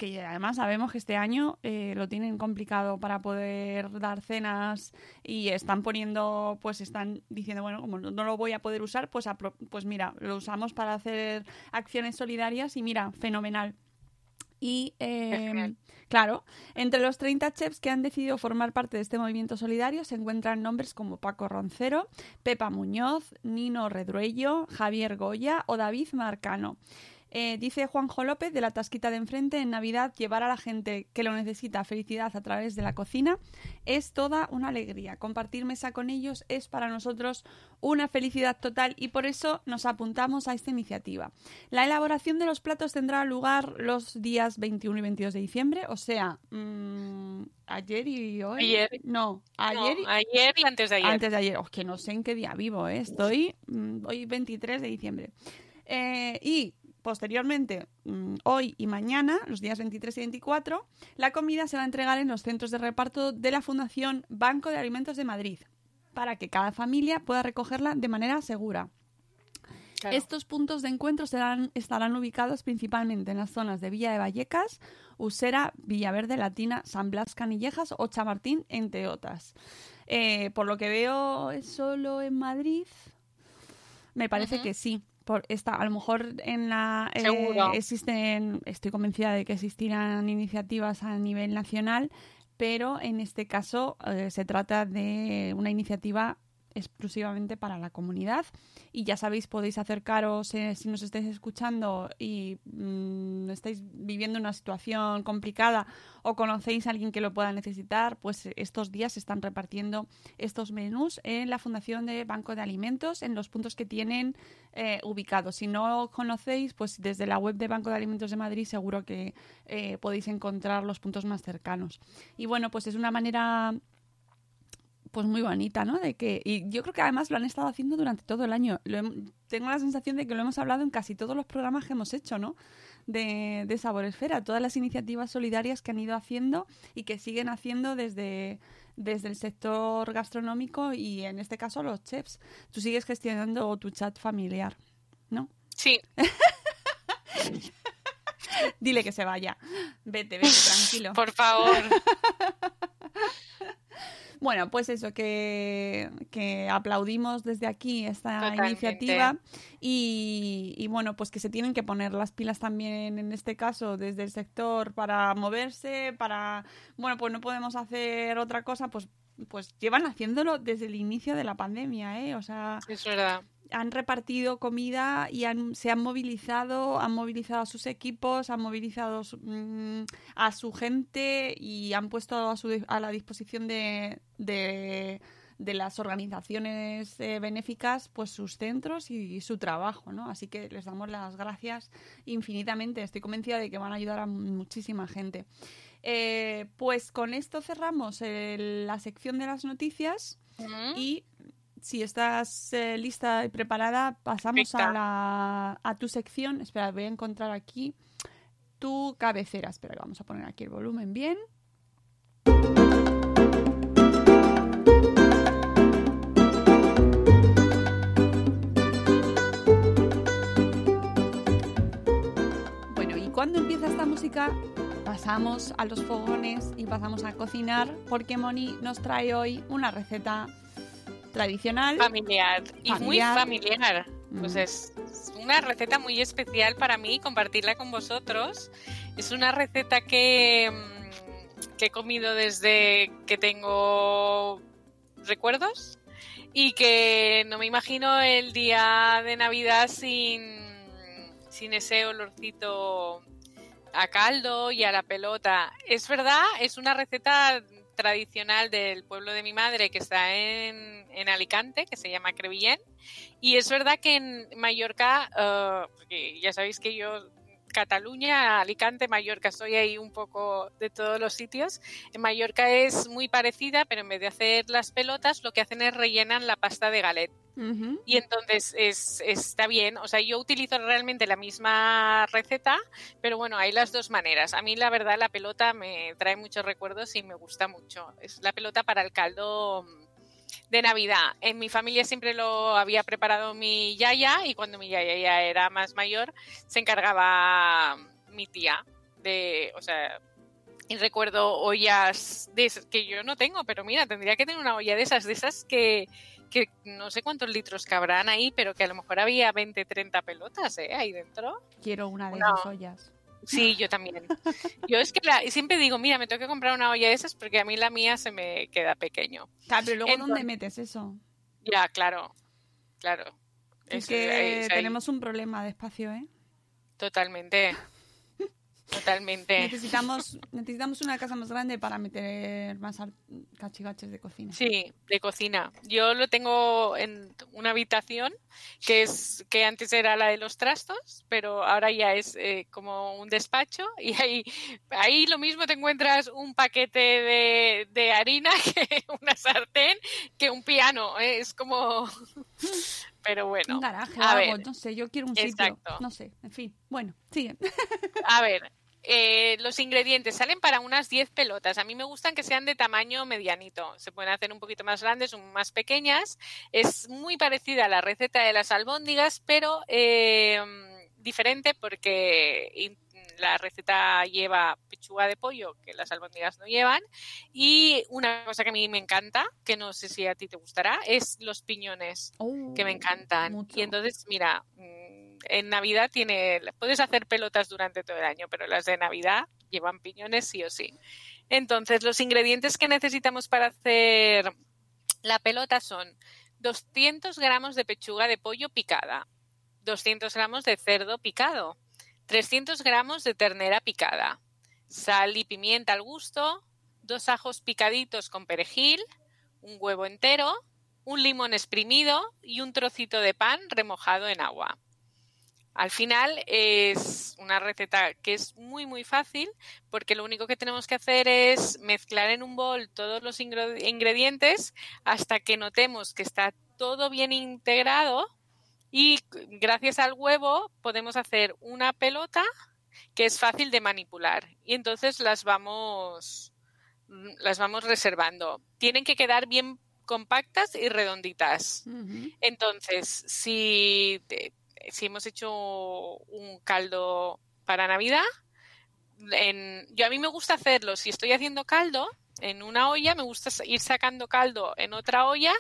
[0.01, 5.49] que además sabemos que este año eh, lo tienen complicado para poder dar cenas y
[5.49, 9.29] están poniendo, pues están diciendo, bueno, como no, lo voy a poder usar, pues,
[9.69, 13.75] pues mira, lo usamos para hacer acciones solidarias y mira, fenomenal.
[14.59, 15.75] Y eh,
[16.09, 20.15] claro, entre los 30 chefs que han decidido formar parte de este movimiento solidario se
[20.15, 22.09] encuentran nombres como Paco Roncero,
[22.43, 26.79] Pepa Muñoz, Nino Redruello, Javier Goya o David Marcano.
[27.33, 31.07] Eh, dice Juanjo López de la Tasquita de Enfrente, en Navidad llevar a la gente
[31.13, 33.39] que lo necesita felicidad a través de la cocina
[33.87, 35.17] es toda una alegría.
[35.17, 37.45] Compartir mesa con ellos es para nosotros
[37.81, 41.33] una felicidad total y por eso nos apuntamos a esta iniciativa.
[41.71, 45.97] La elaboración de los platos tendrá lugar los días 21 y 22 de diciembre, o
[45.97, 48.65] sea, mm, ayer y hoy.
[48.65, 49.01] Ayer.
[49.05, 51.09] No, ayer y ayer y antes de ayer.
[51.09, 51.57] antes de ayer.
[51.57, 52.99] Oh, que no sé en qué día vivo, ¿eh?
[52.99, 55.31] Estoy mm, hoy 23 de diciembre.
[55.93, 60.87] Eh, y posteriormente, mm, hoy y mañana, los días 23 y 24,
[61.17, 64.71] la comida se va a entregar en los centros de reparto de la Fundación Banco
[64.71, 65.61] de Alimentos de Madrid,
[66.15, 68.89] para que cada familia pueda recogerla de manera segura.
[70.01, 70.17] Claro.
[70.17, 74.81] Estos puntos de encuentro serán, estarán ubicados principalmente en las zonas de Villa de Vallecas,
[75.19, 79.55] Usera, Villaverde Latina, San Blas Canillejas o Chamartín, entre otras.
[80.07, 82.87] Eh, por lo que veo, ¿es solo en Madrid?
[84.15, 85.03] Me parece que sí.
[85.31, 87.23] Por esta, a lo mejor en la eh,
[87.75, 92.11] existen, estoy convencida de que existirán iniciativas a nivel nacional,
[92.57, 96.39] pero en este caso eh, se trata de una iniciativa
[96.75, 98.47] exclusivamente para la comunidad.
[98.93, 104.53] Y ya sabéis podéis acercaros eh, si nos estáis escuchando y mm, estáis viviendo una
[104.53, 105.87] situación complicada
[106.23, 110.07] o conocéis a alguien que lo pueda necesitar pues estos días se están repartiendo
[110.39, 114.37] estos menús en la fundación de Banco de Alimentos en los puntos que tienen
[114.73, 115.57] eh, ubicados.
[115.57, 119.35] Si no conocéis pues desde la web de Banco de Alimentos de Madrid seguro que
[119.67, 122.01] eh, podéis encontrar los puntos más cercanos.
[122.37, 123.75] Y bueno pues es una manera
[125.11, 125.99] pues muy bonita, ¿no?
[125.99, 128.81] De que y yo creo que además lo han estado haciendo durante todo el año.
[128.85, 131.85] Lo hem- tengo la sensación de que lo hemos hablado en casi todos los programas
[131.87, 132.55] que hemos hecho, ¿no?
[133.07, 137.49] De, de Sabor Esfera, todas las iniciativas solidarias que han ido haciendo y que siguen
[137.49, 138.61] haciendo desde,
[138.97, 142.39] desde el sector gastronómico y en este caso los chefs.
[142.71, 144.77] Tú sigues gestionando tu chat familiar,
[145.31, 145.49] ¿no?
[145.75, 146.01] Sí,
[148.79, 149.57] Dile que se vaya.
[150.05, 151.13] Vete, vete, tranquilo.
[151.15, 151.75] por favor.
[154.41, 158.71] Bueno, pues eso, que, que aplaudimos desde aquí esta Totalmente.
[158.71, 159.37] iniciativa
[159.81, 163.99] y, y bueno, pues que se tienen que poner las pilas también en este caso
[163.99, 166.65] desde el sector para moverse, para,
[166.97, 169.09] bueno, pues no podemos hacer otra cosa, pues
[169.49, 172.35] pues llevan haciéndolo desde el inicio de la pandemia, ¿eh?
[172.35, 173.43] O sea, Es verdad.
[173.73, 179.25] Han repartido comida y han, se han movilizado, han movilizado a sus equipos, han movilizado
[179.25, 185.21] su- mm, a su gente y han puesto a, su, a la disposición de, de,
[185.59, 190.31] de las organizaciones eh, benéficas pues sus centros y, su trabajo, ¿no?
[190.31, 191.91] Así que les damos las gracias
[192.25, 193.03] infinitamente.
[193.03, 195.45] Estoy convencida de que van a ayudar a muchísima gente.
[196.03, 200.39] Eh, pues con esto cerramos el- la sección de las noticias.
[200.59, 200.71] Ujú.
[200.97, 201.25] Y
[201.81, 206.61] si estás eh, lista y preparada, pasamos a, la, a tu sección.
[206.61, 207.95] Espera, voy a encontrar aquí
[208.79, 209.71] tu cabecera.
[209.71, 211.37] Espera, vamos a poner aquí el volumen bien.
[222.95, 224.51] Bueno, y cuando empieza esta música,
[225.05, 230.47] pasamos a los fogones y pasamos a cocinar porque Moni nos trae hoy una receta
[231.33, 231.97] tradicional.
[231.97, 232.63] Familiar.
[232.83, 234.07] Y muy Familiar.
[234.39, 234.59] Pues Mm.
[234.59, 238.71] es es una receta muy especial para mí compartirla con vosotros.
[239.17, 244.61] Es una receta que, mm, que he comido desde que tengo
[245.27, 245.99] recuerdos
[246.53, 250.59] y que no me imagino el día de Navidad sin,
[251.49, 253.23] sin ese olorcito
[253.93, 255.73] a caldo y a la pelota.
[255.87, 257.63] Es verdad, es una receta
[258.01, 262.81] tradicional del pueblo de mi madre que está en, en Alicante, que se llama Crevillén.
[263.43, 267.29] Y es verdad que en Mallorca, eh, porque ya sabéis que yo,
[267.73, 271.81] Cataluña, Alicante, Mallorca, estoy ahí un poco de todos los sitios.
[272.13, 275.83] En Mallorca es muy parecida, pero en vez de hacer las pelotas, lo que hacen
[275.83, 277.31] es rellenan la pasta de galet.
[278.07, 279.99] Y entonces es, está bien.
[279.99, 282.79] O sea, yo utilizo realmente la misma receta,
[283.21, 284.55] pero bueno, hay las dos maneras.
[284.55, 288.15] A mí, la verdad, la pelota me trae muchos recuerdos y me gusta mucho.
[288.23, 290.10] Es la pelota para el caldo mm,
[290.71, 291.35] de Navidad.
[291.41, 295.71] En mi familia siempre lo había preparado mi yaya y cuando mi yaya ya era
[295.71, 296.33] más mayor,
[296.67, 297.97] se encargaba
[298.29, 298.85] mi tía
[299.19, 300.21] de, o sea,
[300.89, 304.75] y recuerdo ollas de esas que yo no tengo, pero mira, tendría que tener una
[304.77, 306.07] olla de esas, de esas que,
[306.51, 310.23] que no sé cuántos litros cabrán ahí, pero que a lo mejor había 20, 30
[310.23, 310.93] pelotas ¿eh?
[310.95, 311.63] ahí dentro.
[311.83, 312.55] Quiero una de No.
[312.55, 313.13] esas ollas.
[313.51, 314.27] Sí, yo también.
[314.89, 317.35] Yo es que la- siempre digo, mira, me tengo que comprar una olla de esas
[317.35, 319.49] porque a mí la mía se me queda pequeño.
[319.67, 321.17] Claro, pero luego, ¿dónde Entonces- metes eso?
[321.65, 322.35] Ya, claro,
[323.01, 323.25] claro.
[323.89, 324.77] Es que es ahí.
[324.77, 326.27] tenemos un problema de espacio, ¿eh?
[326.97, 327.77] Totalmente.
[328.91, 329.61] Totalmente.
[329.61, 332.99] Necesitamos, necesitamos una casa más grande para meter más
[333.59, 334.53] cachivaches de cocina.
[334.53, 335.73] Sí, de cocina.
[335.85, 338.33] Yo lo tengo en una habitación
[338.85, 343.17] que es que antes era la de los trastos, pero ahora ya es eh, como
[343.17, 344.45] un despacho y ahí,
[344.91, 349.99] ahí lo mismo te encuentras un paquete de, de harina que una sartén
[350.37, 351.19] que un piano.
[351.21, 351.39] ¿eh?
[351.39, 352.09] Es como,
[353.23, 353.75] pero bueno.
[353.75, 355.77] un garaje a algo, ver, no sé, yo quiero un exacto.
[355.77, 355.97] sitio.
[356.01, 356.75] No sé, en fin.
[356.89, 357.57] Bueno, sigue.
[358.25, 358.71] A ver,
[359.03, 361.79] Eh, los ingredientes salen para unas 10 pelotas.
[361.79, 363.95] A mí me gustan que sean de tamaño medianito.
[363.99, 366.39] Se pueden hacer un poquito más grandes o más pequeñas.
[366.73, 370.61] Es muy parecida a la receta de las albóndigas, pero eh,
[371.19, 372.97] diferente porque
[373.39, 377.01] la receta lleva pechuga de pollo, que las albóndigas no llevan.
[377.55, 380.59] Y una cosa que a mí me encanta, que no sé si a ti te
[380.59, 382.33] gustará, es los piñones,
[382.77, 383.53] que me Oh, encantan.
[383.55, 383.79] mucho.
[383.79, 385.00] Y entonces, mira, mm,
[385.45, 390.01] en Navidad tiene, puedes hacer pelotas durante todo el año, pero las de Navidad llevan
[390.01, 390.99] piñones sí o sí.
[391.49, 394.55] Entonces, los ingredientes que necesitamos para hacer
[395.23, 396.17] la pelota son
[396.59, 399.27] 200 gramos de pechuga de pollo picada,
[399.83, 401.79] 200 gramos de cerdo picado,
[402.27, 404.41] 300 gramos de ternera picada,
[404.89, 406.65] sal y pimienta al gusto,
[407.03, 409.01] dos ajos picaditos con perejil,
[409.63, 410.53] un huevo entero,
[411.05, 414.79] un limón exprimido y un trocito de pan remojado en agua.
[415.81, 419.49] Al final es una receta que es muy muy fácil
[419.89, 423.83] porque lo único que tenemos que hacer es mezclar en un bol todos los ingre-
[423.89, 428.27] ingredientes hasta que notemos que está todo bien integrado
[428.91, 432.45] y gracias al huevo podemos hacer una pelota
[433.15, 436.53] que es fácil de manipular y entonces las vamos
[437.39, 438.61] las vamos reservando.
[438.77, 441.85] Tienen que quedar bien compactas y redonditas.
[442.43, 444.53] Entonces, si, te-
[444.91, 448.23] si hemos hecho un caldo para Navidad,
[449.33, 450.97] en- yo a mí me gusta hacerlo.
[450.97, 452.09] Si estoy haciendo caldo
[452.41, 455.53] en una olla, me gusta ir sacando caldo en otra olla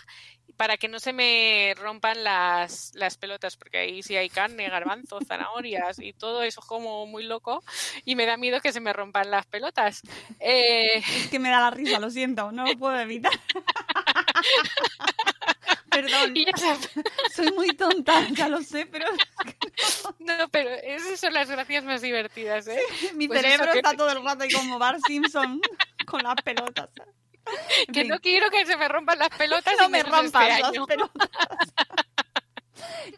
[0.56, 5.24] para que no se me rompan las, las pelotas, porque ahí sí hay carne, garbanzos,
[5.28, 7.62] zanahorias y todo eso es como muy loco
[8.04, 10.02] y me da miedo que se me rompan las pelotas.
[10.38, 13.32] Eh, Es que me da la risa, lo siento, no lo puedo evitar.
[16.02, 16.90] Perdón, y ya sabes.
[17.34, 19.06] soy muy tonta, ya lo sé, pero
[20.18, 22.80] No, pero esas son las gracias más divertidas, ¿eh?
[23.14, 25.60] mi Pues cerebro que- está todo el rato ahí como Bart Simpson
[26.06, 26.90] con las pelotas.
[27.86, 30.34] En Que fin, no quiero que se me rompan las pelotas no me este las
[30.34, 30.86] año.
[30.86, 31.28] pelotas.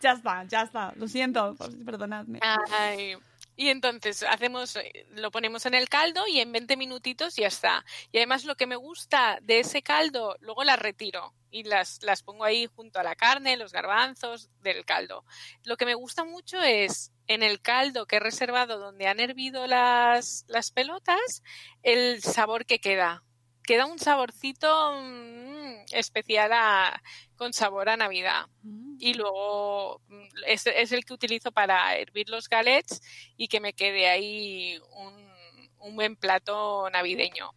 [0.00, 2.38] ya está, ya está, lo siento, perdonadme.
[2.70, 3.16] Ay,
[3.56, 7.84] Y entonces hacemos, eh, lo ponemos en el caldo y en 20 minutitos ya está.
[8.10, 12.22] Y además lo que me gusta de ese caldo, luego las retiro y las, las
[12.24, 15.24] pongo ahí junto a la carne, los garbanzos del caldo.
[15.64, 19.66] Lo que me gusta mucho es en el caldo que he reservado donde han hervido
[19.68, 21.42] las, las pelotas,
[21.82, 23.22] el sabor que queda.
[23.64, 27.00] Queda un saborcito mm, especial a-
[27.36, 28.96] con sabor a Navidad Mm.
[28.98, 33.00] y luego mm, es, es el que utilizo para hervir los galets
[33.36, 35.30] y que me quede ahí un,
[35.78, 37.52] un buen plato navideño.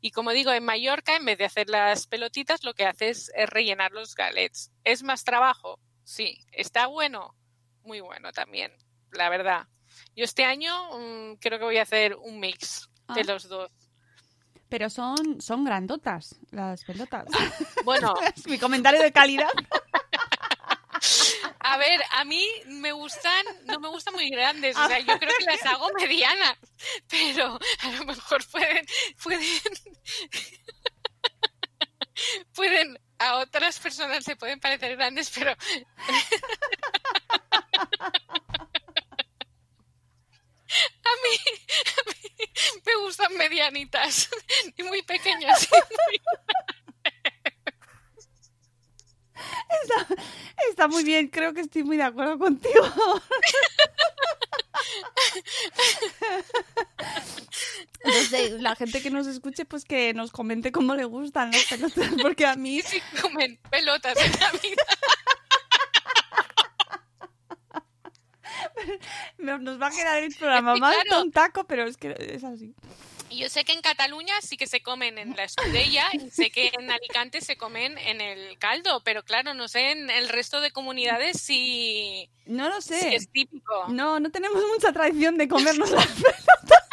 [0.00, 3.48] Y como digo, en Mallorca, en vez de hacer las pelotitas, lo que haces es
[3.48, 4.70] rellenar los galets.
[4.84, 5.78] ¿Es más trabajo?
[6.04, 6.44] Sí.
[6.52, 7.34] ¿Está bueno?
[7.82, 8.72] Muy bueno también,
[9.12, 9.66] la verdad.
[10.16, 13.24] Yo este año mm, creo que voy a hacer un mix de Ah.
[13.26, 13.70] los dos.
[14.68, 17.26] Pero son, son grandotas las pelotas.
[17.84, 18.14] Bueno,
[18.46, 19.50] mi comentario de calidad.
[21.62, 25.32] A ver, a mí me gustan, no me gustan muy grandes, o sea, yo creo
[25.38, 26.56] que las hago medianas,
[27.06, 28.86] pero a lo mejor pueden,
[29.22, 29.42] pueden,
[32.54, 35.56] pueden, a otras personas se pueden parecer grandes, pero a
[41.22, 41.36] mí,
[41.98, 42.46] a mí
[42.86, 44.30] me gustan medianitas
[44.76, 45.68] y muy pequeñas.
[49.82, 50.06] Está,
[50.70, 52.84] está muy bien, creo que estoy muy de acuerdo contigo.
[58.04, 61.64] No sé, la gente que nos escuche, pues que nos comente cómo le gustan las
[61.66, 64.76] pelotas, porque a mí Sí comen pelotas en Navidad.
[69.38, 72.74] me- nos va a quedar el programa más tontaco, pero es que es así.
[73.30, 76.50] Y yo sé que en Cataluña sí que se comen en la escudella y sé
[76.50, 80.60] que en Alicante se comen en el caldo, pero claro, no sé en el resto
[80.60, 83.14] de comunidades si, No lo si sé.
[83.14, 83.86] es típico.
[83.88, 86.88] No, no tenemos mucha tradición de comernos las pelotas.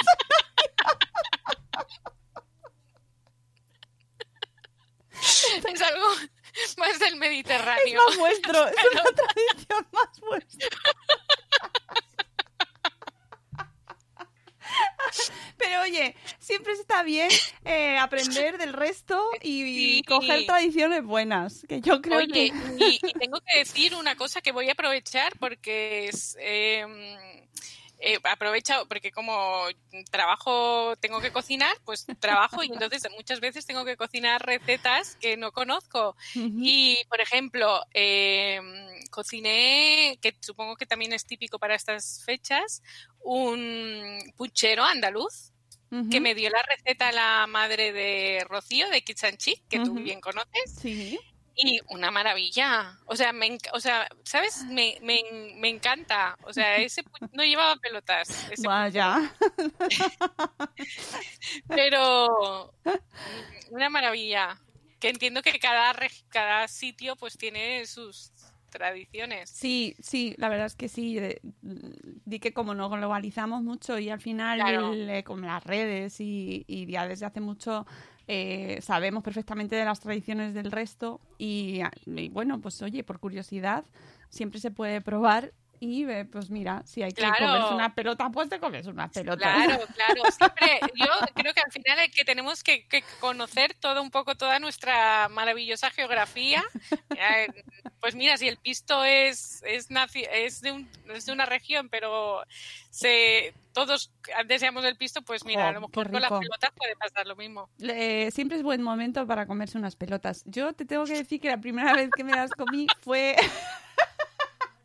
[5.68, 6.08] Es algo
[6.78, 8.02] más del Es Mediterráneo.
[8.08, 10.70] más vuestro, es una tradición más vuestra.
[15.58, 17.30] Pero oye, siempre está bien
[17.66, 20.04] eh, aprender del resto y, y Sí.
[20.04, 22.46] coger tradiciones buenas, que yo creo Oye, que...
[22.78, 26.86] y, y tengo que decir una cosa que voy a aprovechar porque es, eh,
[28.00, 29.66] eh, aprovecha, porque como
[30.12, 35.36] trabajo, tengo que cocinar, pues trabajo y entonces muchas veces tengo que cocinar recetas que
[35.36, 36.16] no conozco.
[36.36, 38.60] Y, por ejemplo, eh,
[39.10, 42.84] cociné, que supongo que también es típico para estas fechas,
[43.20, 45.52] un puchero andaluz
[46.12, 50.76] que me dio la receta la madre de Rocío de Kitsanchi, que tú bien conoces.
[50.82, 51.20] Sí.
[51.56, 53.00] Y una maravilla.
[53.06, 54.64] O sea, me, o sea ¿sabes?
[54.66, 55.24] Me, me,
[55.56, 56.38] me encanta.
[56.44, 58.48] O sea, ese no llevaba pelotas.
[58.60, 59.34] Vaya.
[61.68, 62.74] Pero
[63.70, 64.62] una maravilla.
[65.00, 65.96] Que entiendo que cada,
[66.30, 68.32] cada sitio pues tiene sus
[68.70, 69.50] tradiciones.
[69.50, 71.20] Sí, sí, la verdad es que sí.
[71.62, 76.86] Di que como nos globalizamos mucho y al final eh, con las redes y, y
[76.86, 77.86] ya desde hace mucho
[78.30, 81.82] eh, sabemos perfectamente de las tradiciones del resto y,
[82.32, 83.86] bueno, pues oye, por curiosidad
[84.30, 88.60] siempre se puede probar y pues mira, si hay que comerse una pelota, pues te
[88.60, 89.38] comes una pelota.
[89.38, 90.24] Claro, claro.
[90.32, 92.88] Siempre, yo creo que al final hay que tenemos que,
[93.20, 96.64] conocer todo un poco toda nuestra maravillosa geografía.
[97.20, 97.48] Eh,
[98.00, 99.88] pues mira, si el pisto es, es,
[100.32, 102.44] es, de, un, es de una región, pero
[102.92, 104.12] se, todos
[104.46, 107.70] deseamos el pisto, pues mira, a lo mejor con las pelotas puede pasar lo mismo.
[108.32, 110.44] siempre es buen momento para comerse unas pelotas.
[110.46, 113.36] Yo te tengo que decir que la primera vez que me las comí fue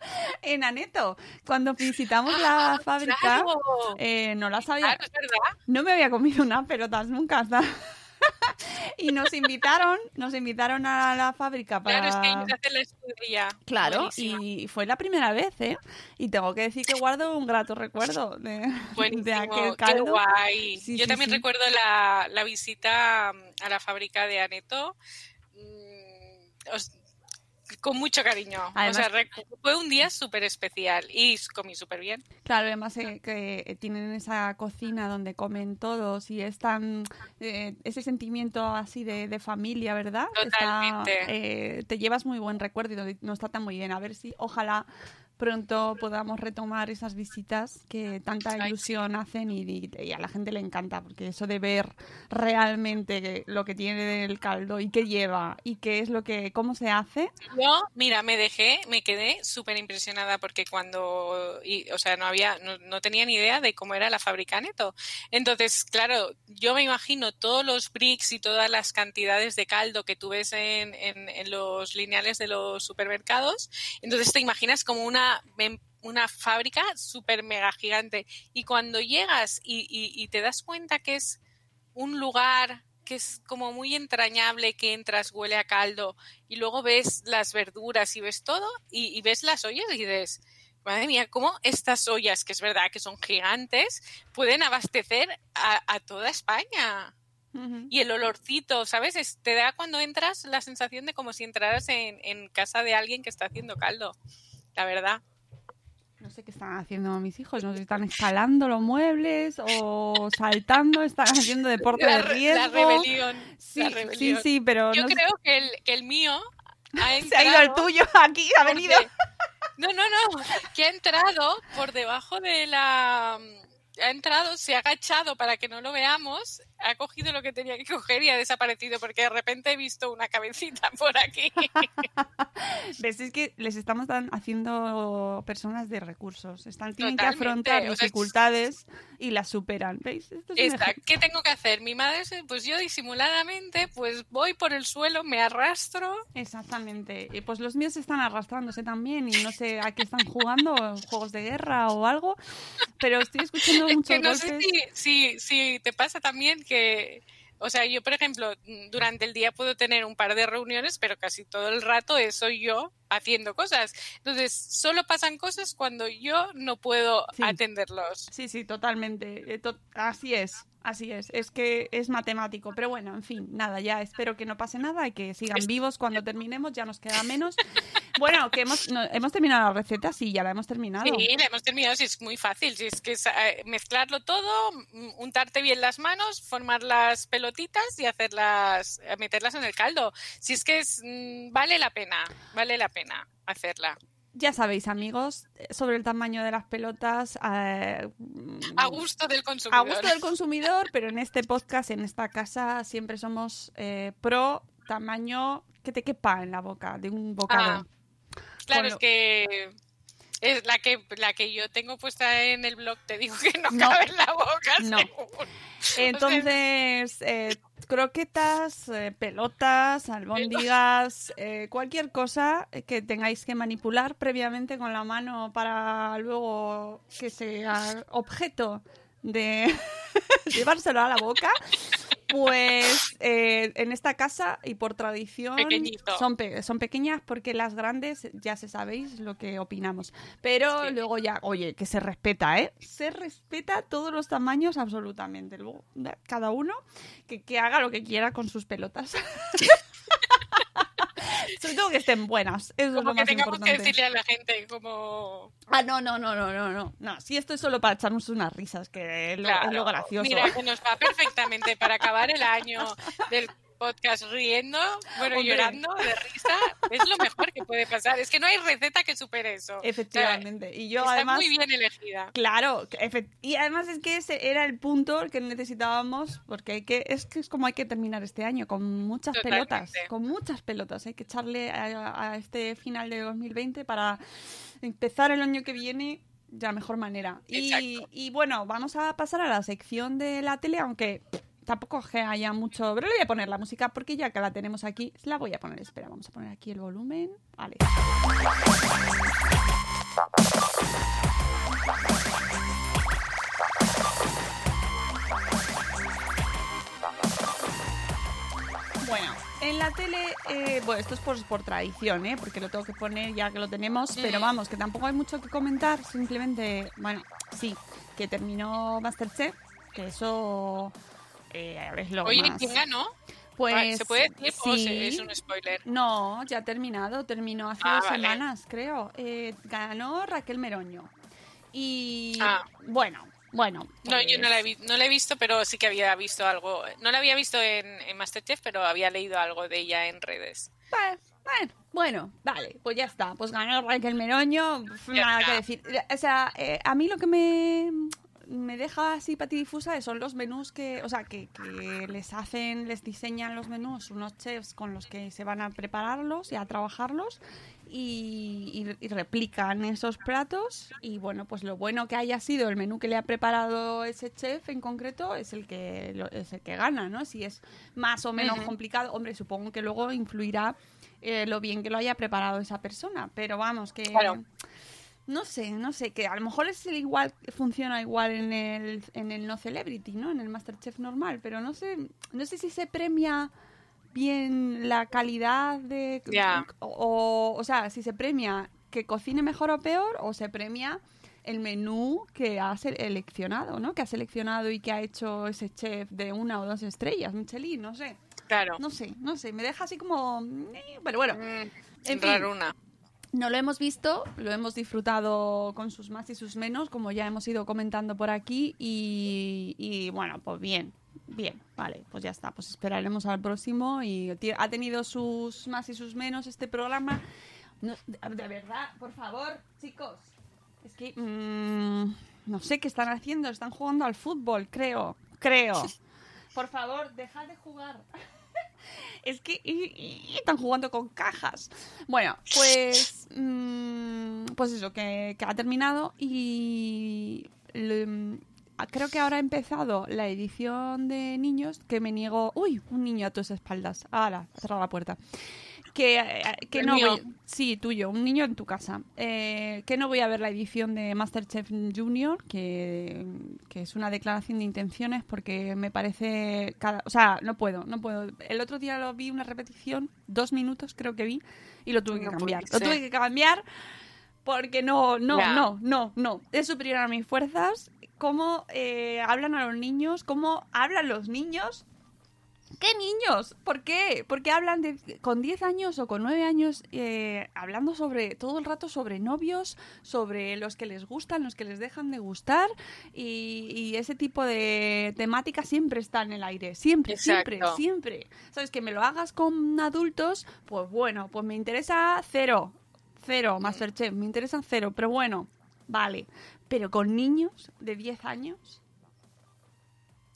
[0.42, 1.16] en Aneto.
[1.46, 3.44] Cuando visitamos la ah, fábrica,
[3.98, 4.98] eh, no las había.
[5.66, 7.62] no me había comido unas pelotas nunca hasta.
[8.98, 12.00] y nos invitaron, nos invitaron a la fábrica para.
[12.00, 13.48] Claro, es que hacen la escudería.
[13.64, 15.76] Claro, y fue la primera vez, ¿eh?
[16.18, 18.72] Y tengo que decir que guardo un grato recuerdo de,
[19.16, 20.04] de aquel caldo.
[20.04, 20.80] Qué guay.
[20.96, 24.96] Yo también recuerdo la, la, visita a la fábrica de Aneto.
[25.54, 26.68] Mm,
[27.80, 28.60] con mucho cariño.
[28.74, 29.10] o sea,
[29.60, 32.22] fue un día súper especial y comí súper bien.
[32.44, 37.04] Claro, además eh, que tienen esa cocina donde comen todos y es tan,
[37.40, 40.26] eh, ese sentimiento así de, familia, ¿verdad?
[40.34, 41.12] Totalmente.
[41.26, 43.92] Eh, te llevas muy buen recuerdo y no está tan muy bien.
[43.92, 44.86] A ver si, ojalá
[45.42, 51.02] pronto podamos retomar esas visitas que tanta ilusión hacen y, a la gente le encanta,
[51.02, 51.96] porque eso de ver
[52.30, 56.76] realmente lo que tiene el caldo y qué lleva y qué es lo que, cómo
[56.76, 57.32] se hace.
[57.60, 63.00] Yo, mira, me dejé, me quedé súper impresionada porque cuando, o sea, no había, no,
[63.00, 64.94] tenía ni idea de cómo era la fábrica Neto.
[65.32, 70.14] Entonces, claro, yo me imagino todos los bricks y todas las cantidades de caldo que
[70.14, 73.70] tú ves en, en los lineales de los supermercados.
[74.02, 75.31] Entonces te imaginas como una
[76.02, 78.26] una, fábrica súper mega gigante.
[78.52, 81.40] Y cuando llegas y, te das cuenta que es
[81.94, 86.16] un lugar que es como muy entrañable, que entras, huele a caldo,
[86.48, 90.40] y luego ves las verduras y ves todo, y, ves las ollas y dices,
[90.84, 94.02] madre mía, ¿cómo estas ollas, que es verdad que son gigantes,
[94.32, 97.14] pueden abastecer a, toda España?
[97.90, 99.38] Y el olorcito, ¿sabes?
[99.42, 103.28] te da cuando entras la sensación de como si entraras en casa de alguien que
[103.28, 104.16] está haciendo caldo
[104.74, 105.22] la verdad.
[106.20, 110.28] No sé qué están haciendo mis hijos, no sé si están escalando los muebles o
[110.36, 112.60] saltando, están haciendo deporte de riesgo.
[112.60, 113.36] La rebelión.
[113.58, 113.82] Sí,
[114.16, 114.92] sí, sí, pero...
[114.92, 116.40] Yo creo que el, que el mío
[117.00, 118.94] ha Se ha ido el tuyo aquí, ha venido...
[119.78, 120.42] No, no, no,
[120.74, 123.38] que ha entrado por debajo de la...
[124.02, 127.76] Ha entrado, se ha agachado para que no lo veamos ha cogido lo que tenía
[127.76, 131.52] que coger y ha desaparecido porque de repente he visto una cabecita por aquí.
[132.98, 133.20] ¿Ves?
[133.20, 136.66] Es que les estamos haciendo personas de recursos.
[136.66, 138.86] Están, tienen que afrontar dificultades
[139.18, 139.98] y las superan.
[140.02, 140.28] ¿Veis?
[141.06, 141.80] ¿Qué tengo que hacer?
[141.80, 146.14] Mi madre, pues yo disimuladamente, pues voy por el suelo, me arrastro.
[146.34, 147.28] Exactamente.
[147.32, 150.74] Y pues los míos están arrastrándose también y no sé a qué están jugando,
[151.08, 152.36] juegos de guerra o algo,
[153.00, 154.58] pero estoy escuchando que no sé
[154.92, 157.22] si, si te pasa también que,
[157.58, 158.52] o sea, yo, por ejemplo,
[158.90, 162.60] durante el día puedo tener un par de reuniones, pero casi todo el rato soy
[162.60, 163.92] yo haciendo cosas.
[164.16, 168.26] Entonces, solo pasan cosas cuando yo no puedo atenderlos.
[168.32, 169.44] Sí, sí, totalmente.
[169.46, 169.60] Eh,
[169.94, 170.64] así es.
[170.84, 174.56] Así es, es que es matemático, pero bueno, en fin, nada, ya espero que no
[174.56, 177.56] pase nada y que sigan vivos cuando terminemos, ya nos queda menos.
[178.18, 181.04] Bueno, que hemos, hemos terminado la receta, sí, ya la hemos terminado.
[181.04, 184.72] Sí, la hemos terminado, sí, es muy fácil, si es que es, eh, mezclarlo todo,
[184.92, 190.12] mm, untarte bien las manos, formar las pelotitas y hacerlas, eh, meterlas en el caldo.
[190.40, 192.16] Si es que es, mm, vale la pena,
[192.54, 193.98] vale la pena hacerla
[194.34, 197.38] ya sabéis, amigos, sobre el tamaño de las pelotas.
[197.44, 198.08] Eh,
[198.76, 199.86] a gusto del consumidor.
[199.86, 204.62] A gusto del consumidor, pero en este podcast, en esta casa, siempre somos eh, pro
[204.88, 207.86] tamaño que te quepa en la boca, de un bocado.
[207.86, 209.70] Ah, claro, es que
[210.40, 213.70] Es la que, la que yo tengo puesta en el blog, te digo que no,
[213.70, 213.88] No.
[213.88, 214.78] cabe en la boca.
[214.82, 214.98] No.
[215.98, 217.56] Entonces, eh,
[217.86, 225.52] croquetas, eh, pelotas, albóndigas, eh, cualquier cosa que tengáis que manipular previamente con la mano
[225.52, 228.82] para luego que sea objeto
[229.22, 229.74] de
[230.46, 231.50] llevárselo a la boca.
[232.32, 236.16] Pues eh, en esta casa y por tradición Pequeñito.
[236.18, 240.12] son, pe- son pequeñas porque las grandes ya se sabéis lo que opinamos.
[240.40, 240.94] Pero Sí.
[240.94, 242.72] luego ya, oye, que se respeta, ¿eh?
[242.80, 245.58] Se respeta todos los tamaños absolutamente.
[245.58, 246.74] Luego da- cada uno
[247.26, 249.14] que, que haga lo que quiera con sus pelotas.
[251.60, 252.72] Sobre todo que estén buenas.
[252.76, 253.78] Eso es Como lo que más tengamos que importante.
[253.78, 255.52] decirle a la gente como...
[255.68, 256.94] Ah, no, no, no, no, no, no.
[256.98, 260.22] No, si esto es solo para echarnos unas risas, que es lo, es lo gracioso.
[260.28, 262.84] Mira, que nos va perfectamente para acabar el año
[263.30, 263.50] del
[263.82, 264.78] podcast riendo,
[265.18, 265.50] bueno, Hombre.
[265.50, 266.54] llorando de risa.
[266.90, 268.16] Es lo mejor que puede pasar.
[268.20, 269.80] Es que no hay receta que supere eso.
[269.82, 270.72] Efectivamente.
[270.76, 271.36] Y yo Está además...
[271.36, 272.30] muy bien elegida.
[272.32, 272.86] Claro,
[273.40, 277.40] y además es que ese era el punto que necesitábamos, porque hay que, es que
[277.40, 279.66] es como hay que terminar este año, con muchas Totalmente.
[279.68, 281.06] pelotas, con muchas pelotas.
[281.06, 284.20] Hay que echarle a, a este final de 2020 para
[284.80, 287.40] empezar el año que viene de la mejor manera.
[287.48, 291.22] Y, y bueno, vamos a pasar a la sección de la tele, aunque
[291.64, 294.52] tampoco que haya mucho, pero le voy a poner la música porque ya que la
[294.52, 295.80] tenemos aquí, la voy a poner.
[295.80, 297.30] Espera, vamos a poner aquí el volumen.
[297.56, 297.76] Vale.
[309.06, 312.36] Bueno, en la tele, eh, bueno, esto es por, por tradición, ¿eh?
[312.38, 315.40] porque lo tengo que poner ya que lo tenemos, pero vamos, que tampoco hay mucho
[315.40, 317.22] que comentar, simplemente, bueno,
[317.54, 317.76] sí,
[318.16, 319.54] que terminó Masterchef,
[319.92, 320.92] que eso
[321.52, 322.58] eh, es lo Oye, más...
[322.58, 323.08] ¿quién ganó?
[323.56, 325.06] Pues, ¿Se puede decir o sí.
[325.08, 325.80] es un spoiler?
[325.86, 328.22] No, ya ha terminado, terminó hace Ah, dos vale.
[328.22, 329.12] semanas, creo.
[329.16, 331.08] Eh, ganó Raquel Meroño.
[331.72, 332.64] Y Ah.
[332.86, 333.86] bueno, bueno.
[334.04, 336.14] No, yo no la, he pues, vi- no la he visto, pero sí que había
[336.16, 336.82] visto algo.
[337.00, 340.70] No la había visto en, en Masterchef, pero había leído algo de ella en redes.
[340.90, 343.34] Bueno, bueno, bueno, vale, pues ya está.
[343.34, 345.52] Pues ganó Raquel Meroño, Ya nada está.
[345.52, 345.82] que decir.
[346.12, 347.90] O sea, eh, a mí lo que me,
[348.52, 353.02] me deja así patidifusa son los menús que, o sea, que, que les hacen, les
[353.02, 357.40] diseñan los menús unos chefs con los que se van a prepararlos y a trabajarlos
[357.88, 360.90] y, y- y replican esos platos.
[361.00, 364.32] Y bueno, pues lo bueno que haya sido el menú que le ha preparado ese
[364.32, 367.24] chef en concreto es el que, lo- es el que gana, ¿no?
[367.24, 367.60] Si es
[367.94, 370.74] más o menos complicado, hombre, supongo que luego influirá
[371.20, 373.30] eh, lo bien que lo haya preparado esa persona.
[373.34, 374.04] Pero vamos, que...
[374.04, 374.42] Claro.
[375.32, 379.02] No sé, no sé, que a lo mejor es el igual, funciona igual en el,
[379.14, 380.30] en el no celebrity, ¿no?
[380.30, 381.96] En el Masterchef normal, pero no sé,
[382.32, 383.50] no sé si se premia
[384.12, 386.22] bien la calidad de
[386.80, 391.00] o, o sea, si se premia que cocine mejor o peor o se premia
[391.44, 393.94] el menú que ha seleccionado, ¿no?
[393.94, 397.80] Que ha seleccionado y que ha hecho ese chef de una o dos estrellas, Michelin,
[397.80, 398.16] no sé.
[398.48, 398.76] Claro.
[398.78, 400.42] No sé, no sé, me deja así como
[400.74, 401.70] eh, pero bueno, Mm,
[402.04, 402.20] en fin.
[402.20, 402.76] raruna.
[403.32, 407.26] No lo hemos visto, lo hemos disfrutado con sus más y sus menos, como ya
[407.26, 408.76] hemos ido comentando por aquí.
[408.78, 410.92] Y, y, bueno, pues bien,
[411.28, 412.50] bien, vale, pues ya está.
[412.50, 414.02] Pues esperaremos al próximo.
[414.02, 417.20] Y ha tenido sus más y sus menos este programa.
[417.80, 420.18] No, de, de verdad, por favor, chicos.
[420.84, 422.14] Es que mm,
[422.46, 423.48] no sé qué están haciendo.
[423.48, 425.16] Están jugando al fútbol, creo.
[425.38, 425.82] Creo.
[426.54, 427.98] Por favor, dejad de jugar.
[429.22, 429.60] Es que
[430.36, 431.70] están jugando con cajas.
[432.08, 433.28] Bueno, pues.
[433.34, 437.48] mm, pues eso, que, que ha terminado y.
[438.78, 442.52] ah, creo que ahora ha empezado la edición de niños que me niego.
[442.54, 444.06] Uy, un niño a tus espaldas.
[444.10, 445.16] Ahora, cerra la puerta.
[445.94, 449.02] Que, eh, que El no voy- Sí, tuyo, un niño en tu casa.
[449.18, 453.26] Eh, que no voy a ver la edición de Masterchef Junior, que,
[453.68, 456.74] que es una declaración de intenciones porque me parece...
[456.78, 458.30] Cada, o sea, no puedo, no puedo.
[458.48, 461.42] El otro día lo vi una repetición, dos minutos creo que vi,
[461.84, 462.62] y lo tuve que cambiar.
[462.72, 463.62] Lo tuve que cambiar
[464.44, 466.40] porque no, no, no, no, no.
[466.52, 467.90] Es superior a mis fuerzas.
[468.16, 471.84] Cómo eh, hablan a los niños, cómo hablan los niños
[472.78, 473.54] ¿Qué niños?
[473.64, 474.24] ¿Por qué?
[474.26, 478.64] Porque hablan de, con 10 años o con 9 años eh, hablando sobre todo el
[478.64, 482.68] rato sobre novios, sobre los que les gustan, los que les dejan de gustar
[483.12, 487.76] y, y ese tipo de temática siempre está en el aire, siempre, siempre, Exacto.
[487.76, 488.26] siempre.
[488.50, 488.70] ¿Sabes?
[488.70, 492.72] Que me lo hagas con adultos, pues bueno, pues me interesa cero,
[493.24, 495.46] cero, Masterchef, me interesan cero, pero bueno,
[495.88, 496.26] vale.
[496.68, 498.80] Pero con niños de 10 años,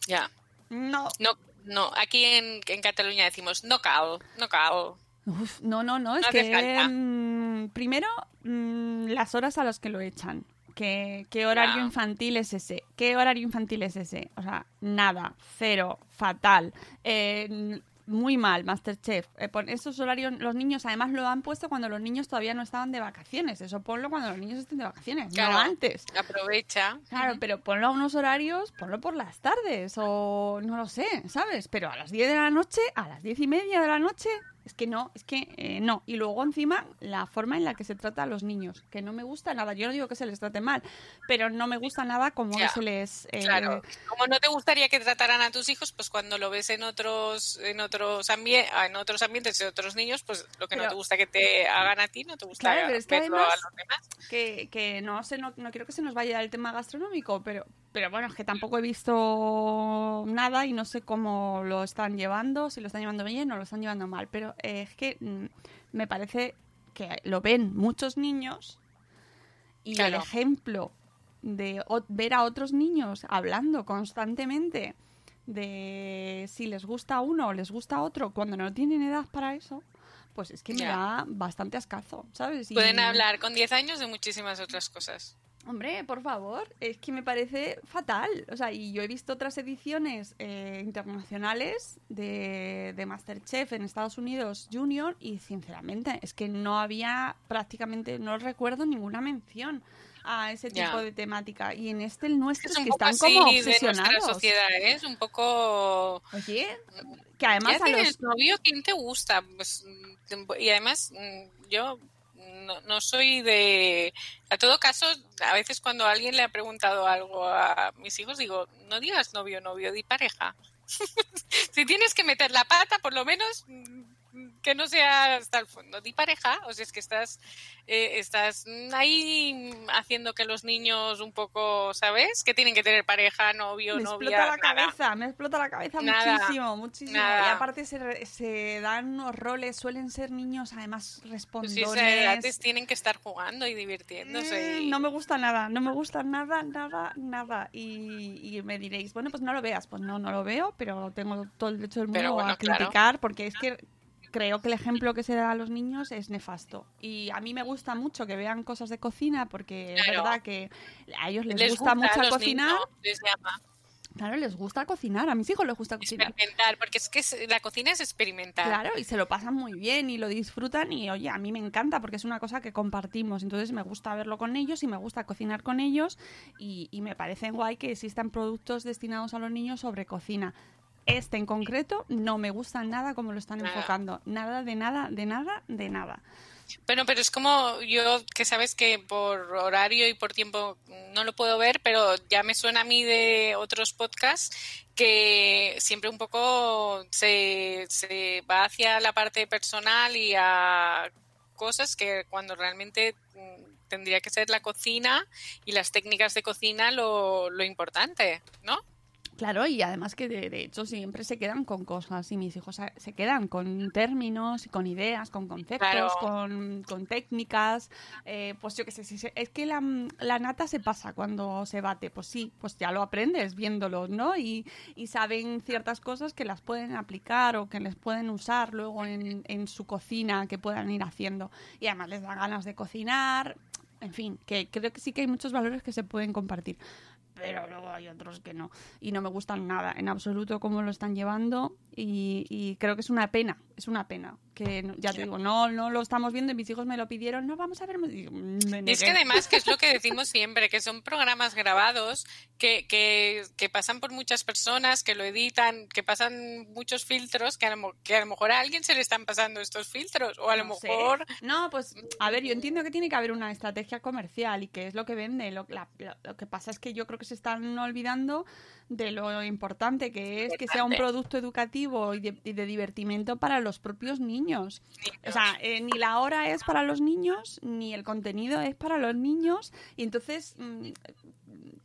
[0.07, 0.30] Ya.
[0.70, 1.09] no.
[1.18, 1.30] No,
[1.67, 1.91] no.
[1.97, 4.95] Aquí en, en Cataluña decimos no cal, no cal.
[5.27, 8.07] Uf, no, no, no, es No que mm, primero
[8.45, 10.45] mm, las horas a las que lo echan.
[10.75, 12.85] ¿Qué, qué horario infantil es ese?
[12.97, 14.31] ¿Qué horario infantil es ese?
[14.37, 16.75] O sea, nada, cero, fatal.
[17.03, 19.26] Eh, muy mal, Masterchef.
[19.38, 22.62] Eh, pon esos horarios, los niños además lo han puesto cuando los niños todavía no
[22.62, 23.61] estaban de vacaciones.
[23.61, 25.52] Eso ponlo cuando los niños estén de vacaciones, Claro.
[25.54, 26.04] no antes.
[26.18, 26.98] Aprovecha.
[27.09, 31.68] Claro, pero ponlo a unos horarios, ponlo por las tardes o no lo sé, ¿sabes?
[31.68, 34.28] Pero a las 10 de la noche, a las 10 y media de la noche,
[34.67, 36.03] es que no, es que eh, no.
[36.05, 39.12] Y luego encima la forma en la que se trata a los niños, que no
[39.14, 39.73] me gusta nada.
[39.73, 40.83] Yo no digo que se les trate mal,
[41.29, 43.27] pero no me gusta nada como Ya, se les...
[43.33, 46.69] eh, Claro, como no te gustaría que trataran a tus hijos, pues cuando lo ves
[46.71, 50.89] en otros en otros ah, en otros ambientes de otros niños, pues lo que no
[50.89, 53.37] te gusta que te hagan a ti, no te gusta Claro, pero es que verlo
[53.37, 54.29] además- a los demás.
[54.29, 57.64] que, que no sé, no, no quiero que se nos vaya el tema gastronómico, pero,
[57.93, 62.69] pero bueno, es que tampoco he visto nada y no sé cómo lo están llevando,
[62.71, 65.46] si lo están llevando bien o lo están llevando mal, pero es que mm,
[65.92, 66.54] me parece
[66.94, 68.78] que lo ven muchos niños
[69.84, 70.92] y el ejemplo
[71.42, 74.94] de ver a otros niños hablando constantemente
[75.46, 79.82] de si les gusta uno o les gusta otro cuando no tienen edad para eso,
[80.34, 82.70] pues es que me da bastante ascazo, ¿sabes?
[82.70, 85.36] Y- Pueden hablar con 10 años de muchísimas otras cosas.
[85.67, 88.29] Hombre, por favor, es que me parece fatal.
[88.53, 94.17] O sea, y yo he visto otras ediciones eh, internacionales de, de Masterchef en Estados
[94.17, 99.83] Unidos Junior y sinceramente es que no había prácticamente, no recuerdo ninguna mención
[100.27, 101.75] a ese tipo de temática.
[101.75, 104.25] Y en este el nuestro Es que poco están así como de nuestra obsesionados.
[104.25, 104.93] sociedad, ¿eh?
[104.93, 106.23] es un poco...
[106.33, 106.67] Oye,
[107.39, 108.21] que además ¿Ya a los...
[108.21, 108.57] novio?
[108.62, 109.43] ¿Quién te gusta?
[109.57, 109.85] Pues,
[110.59, 111.99] y además, mm, yo
[112.66, 114.12] no, no soy de...
[114.51, 115.07] A todo caso,
[115.42, 119.61] a veces cuando alguien le ha preguntado algo a mis hijos, digo, no digas novio,
[119.61, 120.55] novio, di pareja.
[121.72, 123.64] si tienes que meter la pata, por lo menos
[124.62, 126.01] que no sea hasta el fondo.
[126.01, 127.41] Di pareja, o sea, es que estás,
[127.87, 128.64] eh, estás
[128.95, 132.43] ahí haciendo que los niños un poco, ¿sabes?
[132.45, 134.59] Que tienen que tener pareja, novio, me novia, explota la nada.
[134.87, 137.18] cabeza, me explota la cabeza Nada, muchísimo, muchísimo.
[137.18, 137.47] nada.
[137.49, 141.76] Y aparte se, se dan unos roles, suelen ser niños además Pues respondones.
[141.78, 144.78] esas edades tienen que estar jugando y divirtiéndose.
[144.80, 147.68] Mm, y- No me gusta nada, no me gusta nada, nada, nada.
[147.72, 149.87] Y, y me diréis, bueno, pues no lo veas.
[149.87, 153.18] Pues no, no lo veo, pero tengo todo el derecho del mundo bueno, a criticar
[153.20, 153.76] porque es que
[154.31, 156.87] creo que el ejemplo que se da a los niños es nefasto.
[157.01, 160.70] Y a mí me gusta mucho que vean cosas de cocina porque es verdad que
[161.20, 162.68] a ellos les, les gusta, mucho cocinar.
[162.68, 163.61] niños, les llama
[164.16, 165.29] Claro, les gusta cocinar.
[165.29, 166.29] A mis hijos les gusta cocinar.
[166.29, 168.66] experimentar, porque es que la cocina es experimentar.
[168.66, 171.59] Claro, y se lo pasan muy bien y lo disfrutan y oye, a mí me
[171.59, 174.97] encanta porque es una cosa que compartimos, entonces me gusta verlo con ellos y me
[174.97, 176.18] gusta cocinar con ellos
[176.59, 180.55] y, y me parece guay que existan productos destinados a los niños sobre cocina.
[181.07, 183.74] Este en concreto no me gusta nada como lo están Nada.
[183.74, 186.20] enfocando, nada de nada, de nada, de nada.
[186.84, 190.76] Bueno, pero es como yo que sabes que por horario y por tiempo
[191.14, 196.11] no lo puedo ver, pero ya me suena a mí de otros podcasts que siempre
[196.11, 201.11] un poco se, se va hacia la parte personal y a
[201.54, 205.24] cosas que cuando realmente mm, tendría que ser la cocina
[205.64, 208.80] y las técnicas de cocina lo, lo importante, ¿no?
[209.37, 212.80] Claro, y además que de, de hecho siempre se quedan con cosas y mis hijos
[212.97, 216.11] se- quedan con términos, con ideas, con conceptos, Claro.
[216.18, 217.91] con, con técnicas.
[218.24, 219.82] eh, pues yo qué sé, si se- es que la,
[220.20, 222.09] la nata se pasa cuando se bate.
[222.11, 224.37] Pues sí, pues ya lo aprendes viéndolo, ¿no?
[224.37, 224.64] Y,
[224.95, 229.43] y saben ciertas cosas que las pueden aplicar o que les pueden usar luego en,
[229.47, 231.51] en su cocina, que puedan ir haciendo.
[231.78, 233.57] Y además les da ganas de cocinar.
[234.01, 236.76] En fin, que creo que sí que hay muchos valores que se pueden compartir
[237.37, 238.70] pero luego hay otros que no.
[239.01, 241.76] Y no me gustan nada, en absoluto, cómo lo están llevando.
[241.95, 244.39] Y, y creo que es una pena, es una pena.
[244.55, 247.47] Que ya te digo, no, no lo estamos viendo y mis hijos me lo pidieron,
[247.47, 247.99] no vamos a ver.
[248.09, 248.57] Digo, "Mm,
[248.87, 249.11] es que negué".
[249.11, 252.24] además, que es lo que decimos siempre, que son programas grabados
[252.57, 257.66] que, que, que pasan por muchas personas, que lo editan, que pasan muchos filtros, que
[257.66, 260.49] a, lo, que a lo mejor a alguien se le están pasando estos filtros, o
[260.49, 260.89] a lo No sé.
[260.89, 261.27] mejor...
[261.43, 264.87] No, pues, a ver, yo entiendo que tiene que haber una estrategia comercial y que
[264.87, 265.51] es lo que vende.
[265.51, 265.89] Lo, la-
[266.24, 268.47] lo que pasa es que yo creo que se están olvidando
[268.89, 273.35] de lo importante que es que sea un producto educativo y de, y de divertimento
[273.37, 274.83] para los propios niños.
[275.27, 278.99] O sea, eh, ni la hora es para los niños, ni el contenido es para
[278.99, 279.73] los niños.
[279.97, 280.91] Y entonces, mm,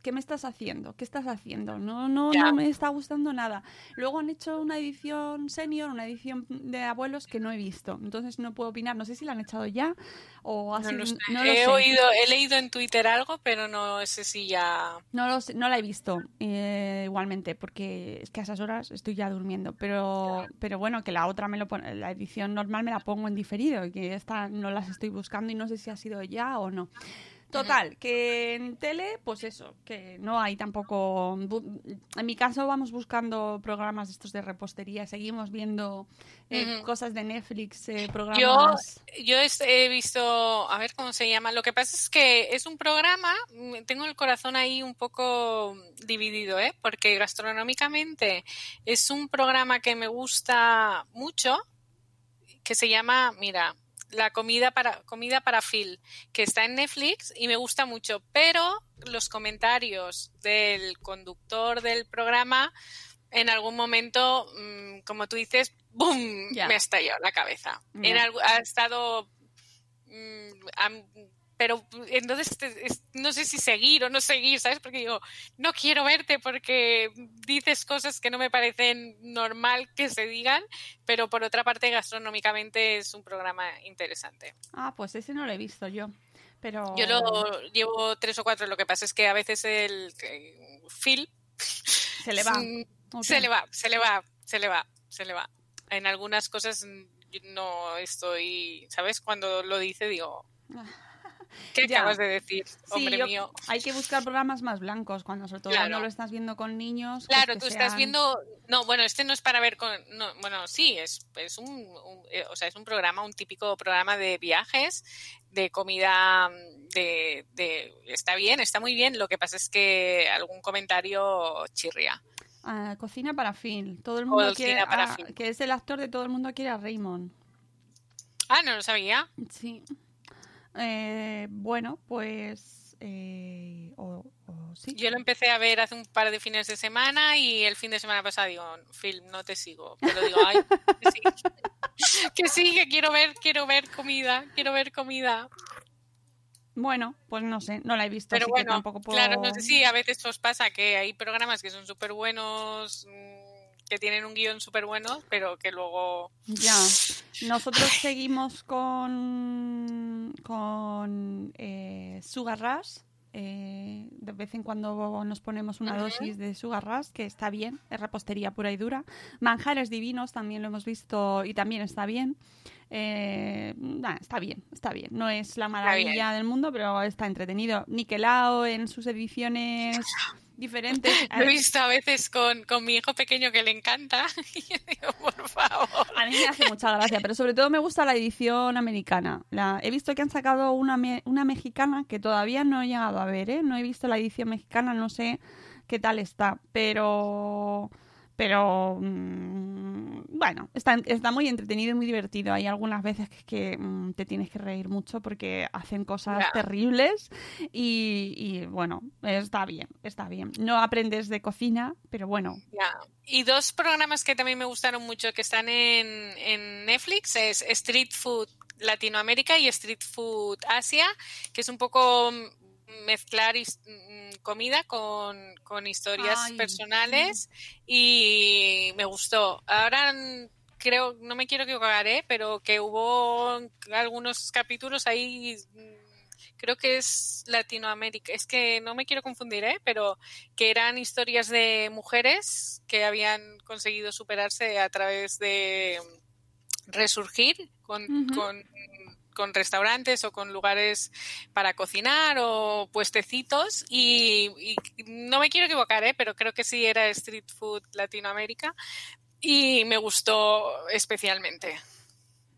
[0.02, 0.94] ¿qué me estás haciendo?
[0.94, 1.78] ¿Qué estás haciendo?
[1.78, 3.62] No, no, no me está gustando nada.
[3.96, 7.98] Luego han hecho una edición senior, una edición de abuelos que no he visto.
[8.02, 8.96] Entonces no puedo opinar.
[8.96, 9.94] No sé si la han echado ya
[10.42, 11.16] o ha No sido- lo sé.
[11.32, 11.66] no lo he sé.
[11.68, 14.96] oído, he leído en Twitter algo, pero no sé si ya.
[15.12, 18.90] No, lo sé, no la he visto eh, igualmente, porque es que a esas horas
[18.90, 19.72] estoy ya durmiendo.
[19.74, 23.28] Pero, pero bueno, que la otra me lo pone, la edición normal me la pongo
[23.28, 26.58] en diferido, que esta no las estoy buscando y no sé si ha sido ya
[26.58, 26.88] o no.
[27.52, 31.38] Total, que en tele, pues eso, que no hay tampoco.
[32.16, 36.06] En mi caso, vamos buscando programas estos de repostería, seguimos viendo
[36.50, 39.00] eh, cosas de Netflix, eh, Yo, programas.
[39.22, 41.52] yo es- he visto, a ver cómo se llama.
[41.52, 43.32] Lo que pasa es que es un programa,
[43.86, 45.76] tengo el corazón ahí un poco
[46.06, 46.74] dividido, ¿eh?
[46.80, 48.44] Porque gastronómicamente
[48.86, 51.58] es un programa que me gusta mucho,
[52.64, 53.74] que se llama, mira,
[54.12, 56.00] la comida para comida para Phil,
[56.32, 62.72] que está en Netflix y me gusta mucho, pero los comentarios del conductor del programa
[63.30, 66.48] en algún momento, mm, como tú dices, ¡boom!
[66.68, 67.82] Me ha estallado la cabeza.
[67.94, 69.28] En algu- ha estado
[70.06, 70.50] mm,
[71.62, 74.80] pero entonces te- es- no sé si seguir o no seguir, ¿sabes?
[74.80, 75.20] Porque digo,
[75.58, 77.12] no quiero verte porque
[77.46, 80.60] dices cosas que no me parecen normal que se digan,
[81.06, 84.56] pero por otra parte gastronómicamente es un programa interesante.
[84.72, 86.08] Ah, pues ese no lo he visto yo.
[86.60, 86.96] Pero...
[86.96, 90.82] Yo lo llevo tres o cuatro, lo que pasa es que a veces el eh,
[91.04, 92.58] Phil Se le va.
[92.58, 95.48] mm, se le va, se le va, se le va, se le va.
[95.90, 96.84] En algunas cosas
[97.44, 99.20] no estoy, ¿sabes?
[99.20, 100.44] Cuando lo dice digo,
[101.74, 101.98] ¿qué Ya.
[101.98, 103.50] acabas de decir, Sí, hombre yo- mío?
[103.68, 105.84] hay que buscar programas más blancos cuando sobre todo Claro.
[105.86, 107.26] cuando lo estás viendo con niños.
[107.26, 108.38] pues Claro, que tú estás viendo,
[108.68, 112.22] no, bueno, este no es para ver con, no, bueno, sí, es, es un, un-
[112.30, 115.04] eh, o sea, es un programa, un típico programa de viajes,
[115.50, 116.50] de comida,
[116.94, 119.18] de, de, está bien, está muy bien.
[119.18, 122.22] Lo que pasa es que algún comentario chirria.
[122.64, 124.00] Ah, cocina para Phil.
[124.02, 125.34] Todo el mundo Cocina quiere para ah, Phil.
[125.34, 127.32] que es el actor de todo el mundo quiere a Raymond.
[128.48, 129.28] Ah, no lo sabía.
[129.50, 129.82] Sí.
[130.76, 134.94] Eh, bueno, pues eh, o, o sí.
[134.94, 137.90] Yo lo empecé a ver hace un par de fines de semana y el fin
[137.90, 139.96] de semana pasado digo, Phil, no te sigo.
[140.00, 140.58] Pero digo, ay,
[141.00, 141.20] que sí.
[142.34, 145.48] que sí, que quiero ver, quiero ver comida, quiero ver comida.
[146.74, 149.18] Bueno, pues no sé, no la he visto, Pero así que bueno, tampoco puedo.
[149.18, 153.06] claro, no sé si a veces os pasa que hay programas que son súper buenos,
[153.06, 156.30] mm, que tienen un guion súper bueno, pero que luego...
[156.46, 156.78] Ya.
[157.42, 160.11] Nosotros seguimos con,
[160.42, 162.98] con eh, Sugar Rush.
[163.34, 167.80] eh, de vez en cuando nos ponemos una dosis de Sugar Rush, que está bien,
[167.88, 169.04] es repostería pura y dura.
[169.40, 172.36] Manjares Divinos también lo hemos visto y también está bien.
[172.90, 175.08] Eh, nah, está bien, está bien.
[175.12, 177.84] No es la maravilla del mundo, pero está entretenido.
[177.86, 179.98] Niquelao en sus ediciones
[180.62, 181.12] diferentes.
[181.36, 184.76] Lo he visto a veces con, con mi hijo pequeño que le encanta y yo
[184.88, 186.06] digo, por favor.
[186.16, 189.42] A mí me hace mucha gracia, pero sobre todo me gusta la edición americana.
[189.50, 193.18] La, he visto que han sacado una, me- una mexicana que todavía no he llegado
[193.20, 193.62] a ver, ¿eh?
[193.62, 195.40] No he visto la edición mexicana, no sé
[195.86, 197.90] qué tal está, pero...
[198.42, 202.52] Pero mm, bueno, está, está muy entretenido y muy divertido.
[202.52, 207.30] Hay algunas veces que, que, mm, te tienes que reír mucho porque hacen cosas terribles
[207.72, 210.50] y, y, bueno, está bien, está bien.
[210.58, 212.56] No aprendes de cocina, pero bueno.
[213.24, 216.06] Y dos programas que también me gustaron mucho que están en,
[216.38, 218.48] en Netflix es Street Food
[218.80, 221.06] Latinoamérica y Street Food Asia,
[221.52, 222.61] que es un poco mm,
[223.04, 227.48] mezclar his- mm, comida con, con historias Ay, personales
[227.86, 229.62] y me gustó.
[229.66, 232.24] Ahora mm, creo, no me quiero equivocar, ¿eh?
[232.26, 233.60] pero que hubo
[233.92, 239.80] algunos capítulos ahí mm, creo que es Latinoamérica, es que no me quiero confundir, ¿eh?
[239.84, 240.18] pero
[240.56, 246.00] que eran historias de mujeres que habían conseguido superarse a través de
[246.86, 248.62] resurgir con, con,
[249.34, 251.12] con restaurantes o con lugares
[251.52, 254.76] para cocinar o puestecitos y, y
[255.06, 256.14] no me quiero equivocar, ¿eh?
[256.16, 258.74] pero creo que sí era Street Food Latinoamérica
[259.42, 261.74] y me gustó especialmente.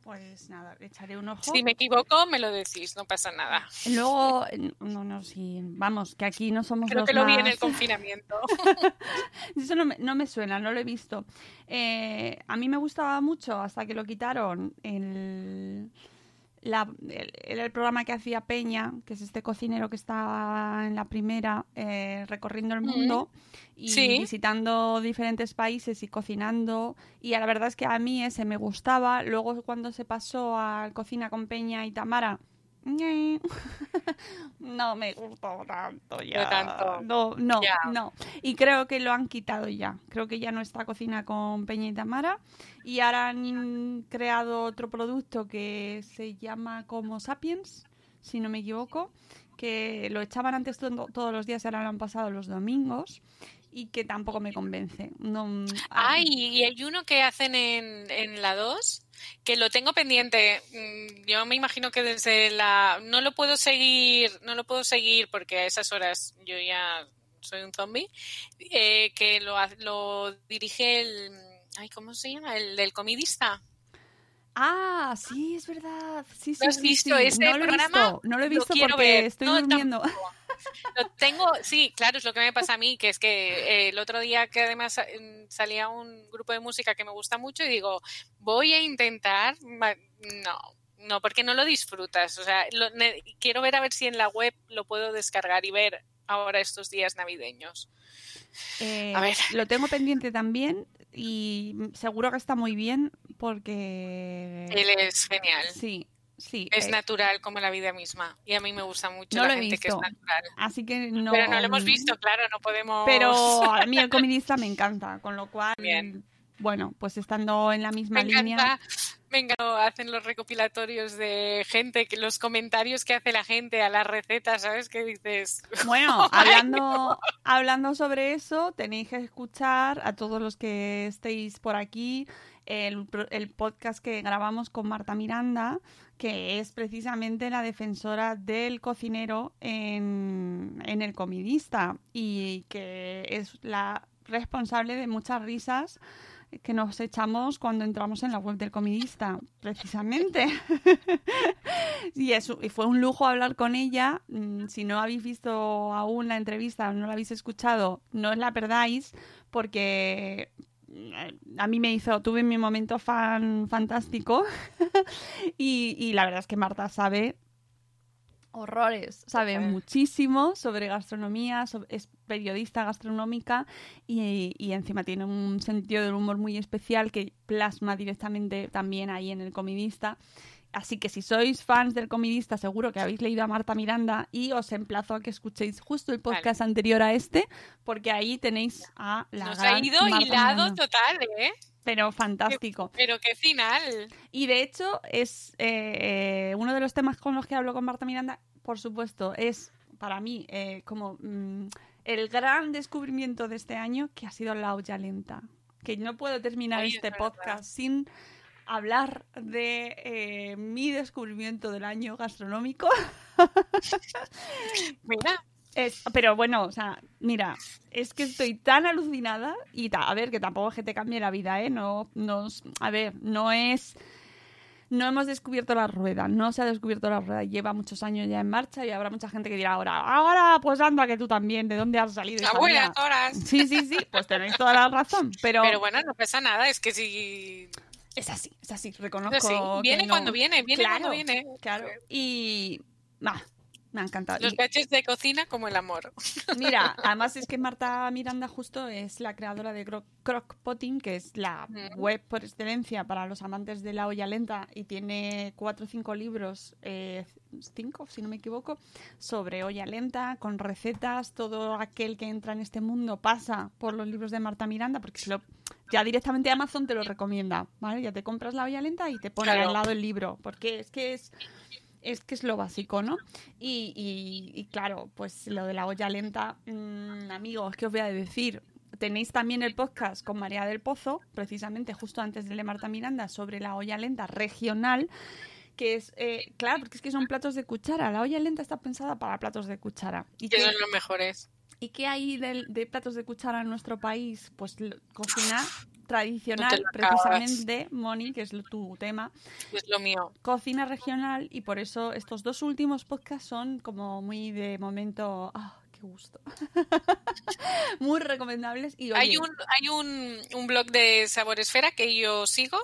[0.03, 1.43] pues nada, echaré un ojo.
[1.43, 3.67] Si me equivoco, me lo decís, no pasa nada.
[3.87, 4.45] Luego,
[4.81, 7.59] no, no, sí, vamos, que aquí no somos Creo los que lo vi en el
[7.59, 8.37] confinamiento.
[9.57, 11.25] Eso no me, no me suena, no lo he visto.
[11.67, 15.91] Eh, a mí me gustaba mucho hasta que lo quitaron el,
[16.65, 21.05] la- el, el programa que hacía Peña, que es este cocinero que está en la
[21.05, 23.29] primera, eh, recorriendo el mundo
[23.77, 24.19] y Sí.
[24.19, 26.97] visitando diferentes países y cocinando.
[27.21, 29.23] Y la verdad es que a mí ese me gustaba.
[29.23, 32.41] Luego cuando se pasó a Cocina con Peña y Tamara,
[34.61, 36.45] no me gustó tanto ya.
[36.45, 37.01] No tanto.
[37.37, 37.61] No,
[37.93, 38.13] no.
[38.43, 39.99] Y creo que lo han quitado ya.
[40.09, 42.39] Creo que ya no está cocina con Peña y Tamara.
[42.85, 47.85] Y ahora han creado otro producto que se llama como Sapiens,
[48.21, 49.11] si no me equivoco,
[49.57, 53.23] que lo echaban antes to- todos los días y ahora lo han pasado los domingos
[53.77, 55.11] y que tampoco me convence.
[55.19, 59.03] No, Ay, y hay uno que hacen en, en la 2
[59.43, 60.63] que lo tengo pendiente.
[60.73, 65.29] Mm, Yo me imagino que desde la no lo puedo seguir, no lo puedo seguir
[65.29, 67.07] porque a esas horas yo ya
[67.41, 68.09] soy un zombie.
[68.71, 71.33] eh, que lo, lo dirige el
[71.77, 72.57] ay, ¿cómo se llama?
[72.57, 73.61] El del comidista.
[74.55, 76.25] Ah, sí, es verdad.
[76.41, 77.25] Sí, sí, ¿Lo has sí, visto sí.
[77.25, 77.99] este no lo he programa?
[78.13, 79.25] visto, no lo he visto porque ver.
[79.25, 80.01] estoy No, durmiendo.
[80.97, 83.89] Lo tengo, sí, claro, es lo que me pasa a mí, que es que eh,
[83.89, 87.65] el otro día que además eh, salía un grupo de música que me gusta mucho
[87.65, 88.01] y digo,
[88.39, 90.57] voy a intentar, no,
[90.99, 94.17] no, porque no lo disfrutas, o sea, lo- ne- quiero ver a ver si en
[94.19, 97.89] la web lo puedo descargar y ver ahora estos días navideños.
[98.81, 99.37] Eh, A ver.
[99.53, 104.67] Lo tengo pendiente también y seguro que está muy bien porque...
[104.71, 106.07] Él es genial, Sí,
[106.45, 106.69] sí.
[106.73, 109.55] es eh, natural como la vida misma y a mí me gusta mucho No la
[109.55, 110.45] gente que es natural.
[110.57, 111.33] Así que no...
[111.33, 113.05] Pero no lo hemos visto, claro, no podemos...
[113.07, 113.33] Pero
[113.65, 115.75] a mí el comidista me encanta, con lo cual...
[115.79, 116.25] Bien.
[116.59, 118.55] Bueno, pues estando en la misma Me línea...
[118.55, 118.81] encanta,
[119.31, 123.89] me encanta, hacen los recopilatorios de gente, que los comentarios que hace la gente a
[123.89, 124.89] las recetas, ¿sabes?
[124.89, 131.07] Que dices, Bueno, Ay, hablando, hablando sobre eso, tenéis que escuchar a todos los que
[131.09, 132.29] estéis por aquí
[132.67, 133.07] el,
[133.57, 135.81] podcast que grabamos con Marta Miranda,
[136.19, 144.07] que es precisamente la defensora del cocinero en, en El Comidista y que es la
[144.27, 146.01] responsable de muchas risas
[146.63, 150.47] que nos echamos cuando entramos en la web del comidista, precisamente.
[152.15, 152.33] y,
[152.71, 154.23] fue un lujo hablar con ella.
[154.29, 155.51] Mm, Si no habéis visto
[155.93, 159.13] aún la entrevista no la habéis escuchado, no os la perdáis
[159.51, 160.51] porque
[161.59, 164.45] a mí me hizo, tuve mi momento fan fantástico
[165.59, 167.37] y, y la verdad es que Marta sabe
[168.55, 169.71] horrores, sabe Total.
[169.71, 173.67] muchísimo sobre gastronomía, es periodista gastronómica
[174.07, 179.33] y, y encima tiene un sentido del humor muy especial que plasma directamente también ahí
[179.33, 180.19] en el comidista.
[180.75, 184.51] Así que si sois fans del comidista, seguro que habéis leído a Marta Miranda y
[184.51, 187.49] os emplazo a que escuchéis justo el podcast anterior a este,
[187.85, 190.75] porque ahí tenéis a la nos gran ha ido Marta hilado Miranda.
[190.75, 191.53] total, ¿eh?
[191.85, 192.91] Pero fantástico.
[192.93, 194.09] Pero qué final.
[194.33, 197.85] Y de hecho, es eh, eh, uno de los temas con los que hablo con
[197.85, 201.69] Marta Miranda, por supuesto, es para mí eh, como mm,
[202.03, 205.43] el gran descubrimiento de este año, que ha sido la olla lenta.
[205.85, 208.09] Que no puedo terminar Ay, este podcast sin
[208.67, 212.89] hablar de eh, mi descubrimiento del año gastronómico.
[215.03, 215.45] Mira,
[215.75, 217.57] Es- pero bueno, o sea, mira,
[217.91, 221.19] es que estoy tan alucinada y ta- a ver, que tampoco es que te cambie
[221.21, 221.71] la vida, ¿eh?
[221.71, 223.97] No, nos, a ver, no es,
[224.91, 228.39] no hemos descubierto la rueda, no se ha descubierto la rueda, lleva muchos años ya
[228.39, 231.67] en marcha y habrá mucha gente que dirá ahora, ahora, pues anda que tú también,
[231.67, 232.39] ¿de dónde has salido?
[232.47, 233.05] a hija buenas mía?".
[233.05, 233.37] horas.
[233.45, 236.79] Sí, sí, sí, pues tenéis toda la razón, pero, Pero bueno, no pasa nada, es
[236.79, 237.69] que si...
[238.15, 239.41] es así, es así, reconozco.
[239.49, 241.45] Sí, viene que no- cuando viene, viene Claro, cuando viene.
[241.61, 242.81] Claro, y,
[243.21, 243.43] bah,
[243.93, 244.41] me ha encantado.
[244.41, 246.13] Los gadgets de cocina como el amor.
[246.59, 251.37] Mira, además es que Marta Miranda justo es la creadora de Cro- Crockpotting, que es
[251.37, 251.97] la Mm.
[252.01, 256.17] web por excelencia para los amantes de la olla lenta y tiene cuatro o cinco
[256.17, 257.25] libros, eh,
[257.77, 258.79] cinco si no me equivoco,
[259.19, 261.33] sobre olla lenta, con recetas.
[261.33, 265.21] Todo aquel que entra en este mundo pasa por los libros de Marta Miranda porque
[265.21, 265.41] se lo,
[265.93, 268.03] ya directamente Amazon te lo recomienda, ¿vale?
[268.03, 269.69] Ya te compras la olla lenta y te pone Claro.
[269.69, 271.33] al lado el libro, porque es que es
[272.03, 273.17] es que es lo básico, ¿no?
[273.59, 278.03] Y, y- y claro, pues lo de la olla lenta, mm, amigos, ¿qué os voy
[278.03, 278.63] a decir?
[278.99, 283.59] Tenéis también el podcast con María del Pozo, precisamente justo antes de Marta Miranda, sobre
[283.59, 285.09] la olla lenta regional,
[285.77, 288.13] que es, eh, claro, porque es que son platos de cuchara.
[288.13, 290.27] La olla lenta está pensada para platos de cuchara.
[290.39, 291.51] ¿Y Que son los mejores.
[291.85, 294.51] ¿Y qué hay del- de, platos de cuchara en nuestro país?
[294.57, 294.77] Pues
[295.13, 295.65] cocina
[296.07, 299.31] tradicional, precisamente, Moni, que es tu tema
[299.73, 300.33] Es lo mío.
[300.43, 305.81] cocina regional y por eso estos dos últimos podcasts son como muy de momento, ah,
[305.93, 306.41] qué gusto.
[308.01, 312.47] muy recomendables y oye, Hay un, hay un, un blog de Sabor Esfera que yo
[312.47, 312.79] sigo,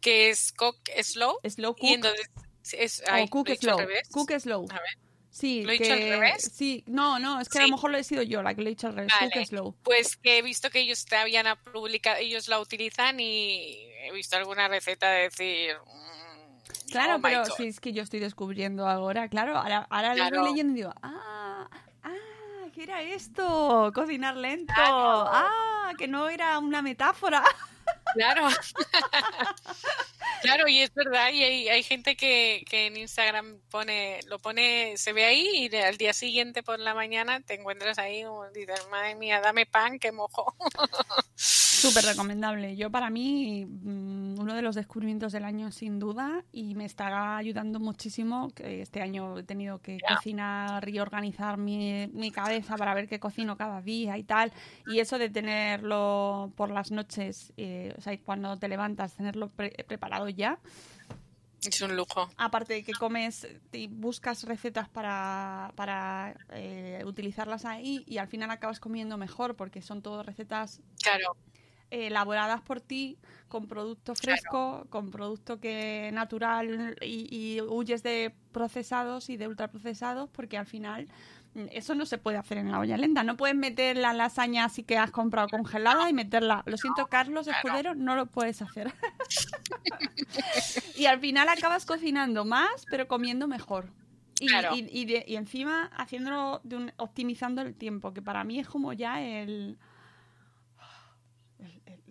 [0.00, 1.38] que es Cook Slow.
[1.48, 2.30] slow Y cook entonces
[2.72, 4.66] es, ay, cook dicho al slow, cook slow.
[4.70, 5.05] A ver.
[5.38, 6.50] Sí, ¿Lo he que, dicho al revés?
[6.54, 8.68] Sí, no, no, es que a lo mejor lo he sido yo la que lo
[8.68, 9.44] he dicho al revés, Vale.
[9.44, 9.74] slow.
[9.82, 14.34] Pues que he visto que ellos te habían publicado, ellos la utilizan y he visto
[14.38, 15.74] alguna receta de decir.
[15.84, 20.40] mm, Claro, Oh pero si es que yo estoy descubriendo ahora, claro, ahora, ahora lo
[20.40, 21.68] voy leyendo y digo, ah,
[22.02, 22.14] ah,
[22.74, 23.90] ¿qué era esto?
[23.94, 24.72] Cocinar lento.
[24.72, 25.26] Claro.
[25.28, 27.44] Ah, que no era una metáfora.
[28.14, 28.48] Claro.
[30.42, 34.96] claro, y es verdad, y hay, hay gente que, que en Instagram pone, lo pone,
[34.96, 38.86] se ve ahí y al día siguiente por la mañana te encuentras ahí como dices,
[38.90, 40.54] madre mía, dame pan que mojo.
[41.78, 42.74] Súper recomendable.
[42.76, 47.36] Yo para mí, mm, uno de los descubrimientos del año sin duda y me estará
[47.36, 48.50] ayudando muchísimo.
[48.54, 53.20] que Este año he tenido que cocinar y organizar mi, mi cabeza para ver qué
[53.20, 54.52] cocino cada día y tal.
[54.86, 59.84] Y eso de tenerlo por las noches, eh, o sea, cuando te levantas, tenerlo pre-
[59.86, 60.58] preparado ya.
[61.62, 62.30] es un lujo.
[62.36, 68.50] Aparte de que comes y buscas recetas para, para eh, utilizarlas ahí y al final
[68.50, 71.36] acabas comiendo mejor porque son todo recetas Claro,
[71.90, 73.16] elaboradas por ti
[73.48, 80.28] con producto fresco, con producto que natural y, y huyes de procesados y de ultraprocesados
[80.30, 81.06] porque al final
[81.54, 83.22] mm, eso no se puede hacer en la olla lenta.
[83.22, 86.62] No puedes meter la lasaña así que has comprado congelada y meterla.
[86.66, 87.58] Lo siento, Carlos Claro.
[87.68, 88.92] Escudero, no lo puedes hacer.
[90.96, 93.90] y al final acabas cocinando más, pero comiendo mejor.
[94.40, 94.74] Y, Claro.
[94.74, 98.66] y, y de- y encima haciéndolo, de un- optimizando el tiempo, que para mí es
[98.68, 99.78] como ya el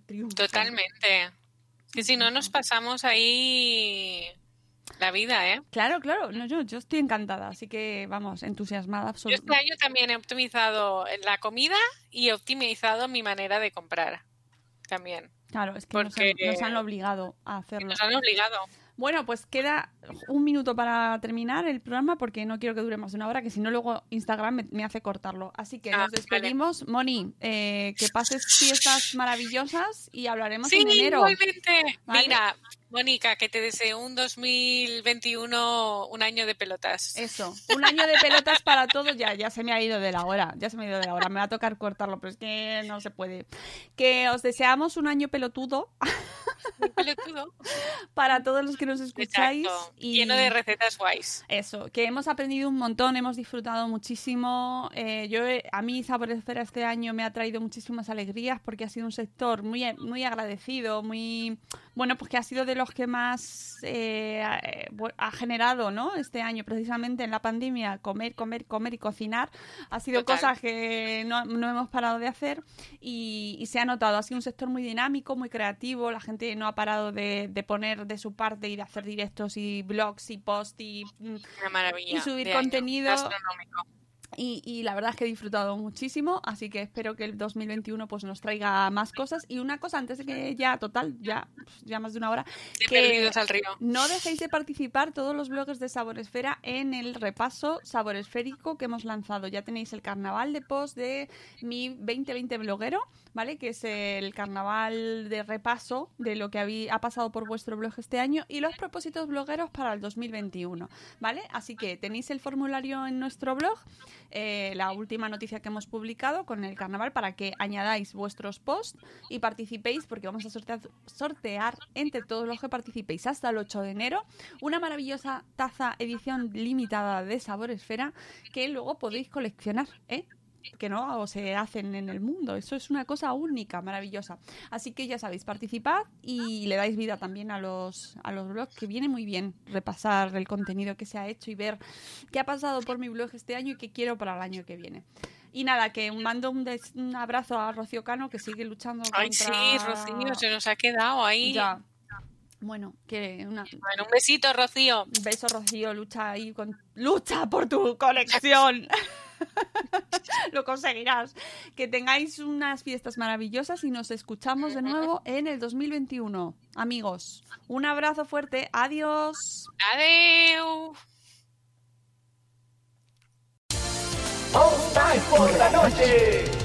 [0.05, 0.35] triunfo.
[0.35, 1.31] totalmente.
[1.91, 4.25] Que si no nos pasamos ahí
[4.99, 5.61] la vida, ¿eh?
[5.71, 9.53] Claro, claro, no, yo, yo estoy encantada, así que vamos, entusiasmada Yo absolutamente.
[9.53, 11.77] este año también he optimizado la comida
[12.11, 14.21] y he optimizado mi manera de comprar.
[14.87, 15.31] También.
[15.47, 17.87] Claro, es que nos, porque- han, nos han obligado a hacerlo.
[17.89, 18.57] Nos han obligado.
[18.97, 19.91] Bueno, pues queda
[20.29, 23.41] un minuto para terminar el programa porque no quiero que dure más de una hora,
[23.41, 25.51] que si no luego Instagram me, me hace cortarlo.
[25.55, 26.87] Así que Ah, nos despedimos.
[26.87, 31.17] Moni, eh, que pases fiestas maravillosas y hablaremos Sí, en enero.
[31.29, 31.99] igualmente.
[32.05, 32.21] ¿Vale?
[32.21, 32.55] Mira,
[32.89, 37.17] Mónica, que te deseo un 2021, un año de pelotas.
[37.17, 40.23] Eso, un año de pelotas para todos, ya, ya se me ha ido de la
[40.25, 42.31] hora, ya se me ha ido de la hora, me va a tocar cortarlo, pero
[42.31, 43.45] es que no se puede.
[43.97, 45.89] Que os deseamos un año pelotudo.
[48.13, 49.65] Para todos los que nos escucháis.
[49.65, 49.93] Exacto.
[49.97, 51.43] Y Lleno de recetas guays.
[51.47, 54.89] Eso, que hemos aprendido un montón, hemos disfrutado muchísimo.
[54.93, 58.83] Eh, yo, he- a mí Sabores Esfera este año me ha traído muchísimas alegrías porque
[58.85, 61.57] ha sido un sector muy, muy agradecido, muy
[61.95, 64.87] bueno, pues que ha sido de los que más eh, ha- eh,
[65.17, 66.15] ha generado, ¿no?
[66.15, 69.49] Este año, precisamente en la pandemia, comer, comer, comer y cocinar.
[69.89, 70.35] Ha sido Total.
[70.37, 72.61] cosas que no, no hemos parado de hacer
[72.99, 74.17] y, y se ha notado.
[74.17, 76.11] Ha sido un sector muy dinámico, muy creativo.
[76.11, 79.57] La gente no ha parado de, de poner de su parte y de hacer directos
[79.57, 82.17] y blogs y posts y mm, Una maravilla.
[82.17, 83.07] Y subir contenido.
[83.07, 83.87] gastronómico.
[84.37, 88.07] Y, y la verdad es que he disfrutado muchísimo, así que espero que el 2021
[88.07, 89.45] pues nos traiga más cosas.
[89.47, 91.47] Y una cosa, antes de que ya, total, ya,
[91.83, 92.45] ya más de una hora,
[92.79, 93.69] De que perdidos al río.
[93.79, 99.05] no dejéis de participar todos los bloggers de Saboresfera en el repaso saboresférico que hemos
[99.05, 99.47] lanzado.
[99.47, 101.29] Ya tenéis el carnaval de post de
[101.61, 103.01] mi 2020 bloguero,
[103.33, 103.57] ¿vale?
[103.57, 107.93] Que es el carnaval de repaso de lo que habí- ha pasado por vuestro blog
[107.97, 111.41] este año y los propósitos blogueros para el 2021, ¿vale?
[111.51, 113.77] Así que tenéis el formulario en nuestro blog,
[114.31, 118.99] eh, la última noticia que hemos publicado con el carnaval para que añadáis vuestros posts
[119.29, 123.81] y participéis porque vamos a sortear, sortear entre todos los que participéis hasta el 8
[123.81, 124.23] de enero
[124.61, 128.13] una maravillosa taza edición limitada de Sabor Esfera
[128.53, 130.25] que luego podéis coleccionar, ¿eh?
[130.77, 132.55] Que no se hacen en el mundo.
[132.55, 134.37] Eso es una cosa única, maravillosa.
[134.69, 138.75] Así que ya sabéis, participad y le dais vida también a los, a los blogs,
[138.75, 141.77] que viene muy bien repasar el contenido que se ha hecho y ver
[142.31, 144.75] qué ha pasado por mi blog este año y qué quiero para el año que
[144.75, 145.03] viene.
[145.51, 149.29] Y nada, que mando un, des- un abrazo a Rocío Cano, que sigue luchando Ay,
[149.29, 149.53] contra...
[149.53, 151.53] sí, Rocío, se nos ha quedado ahí.
[151.53, 151.79] Ya.
[152.61, 155.03] Bueno, que una, Bueno, un besito, Rocío.
[155.05, 156.75] un beso, Rocío, lucha ahí con...
[156.95, 158.87] ¡Lucha por tu colección!
[160.51, 161.35] Lo conseguirás.
[161.75, 166.53] Que tengáis unas fiestas maravillosas y nos escuchamos de nuevo en el 2021.
[166.75, 168.69] Amigos, un abrazo fuerte.
[168.71, 169.67] Adiós.
[175.29, 176.64] Por la noche.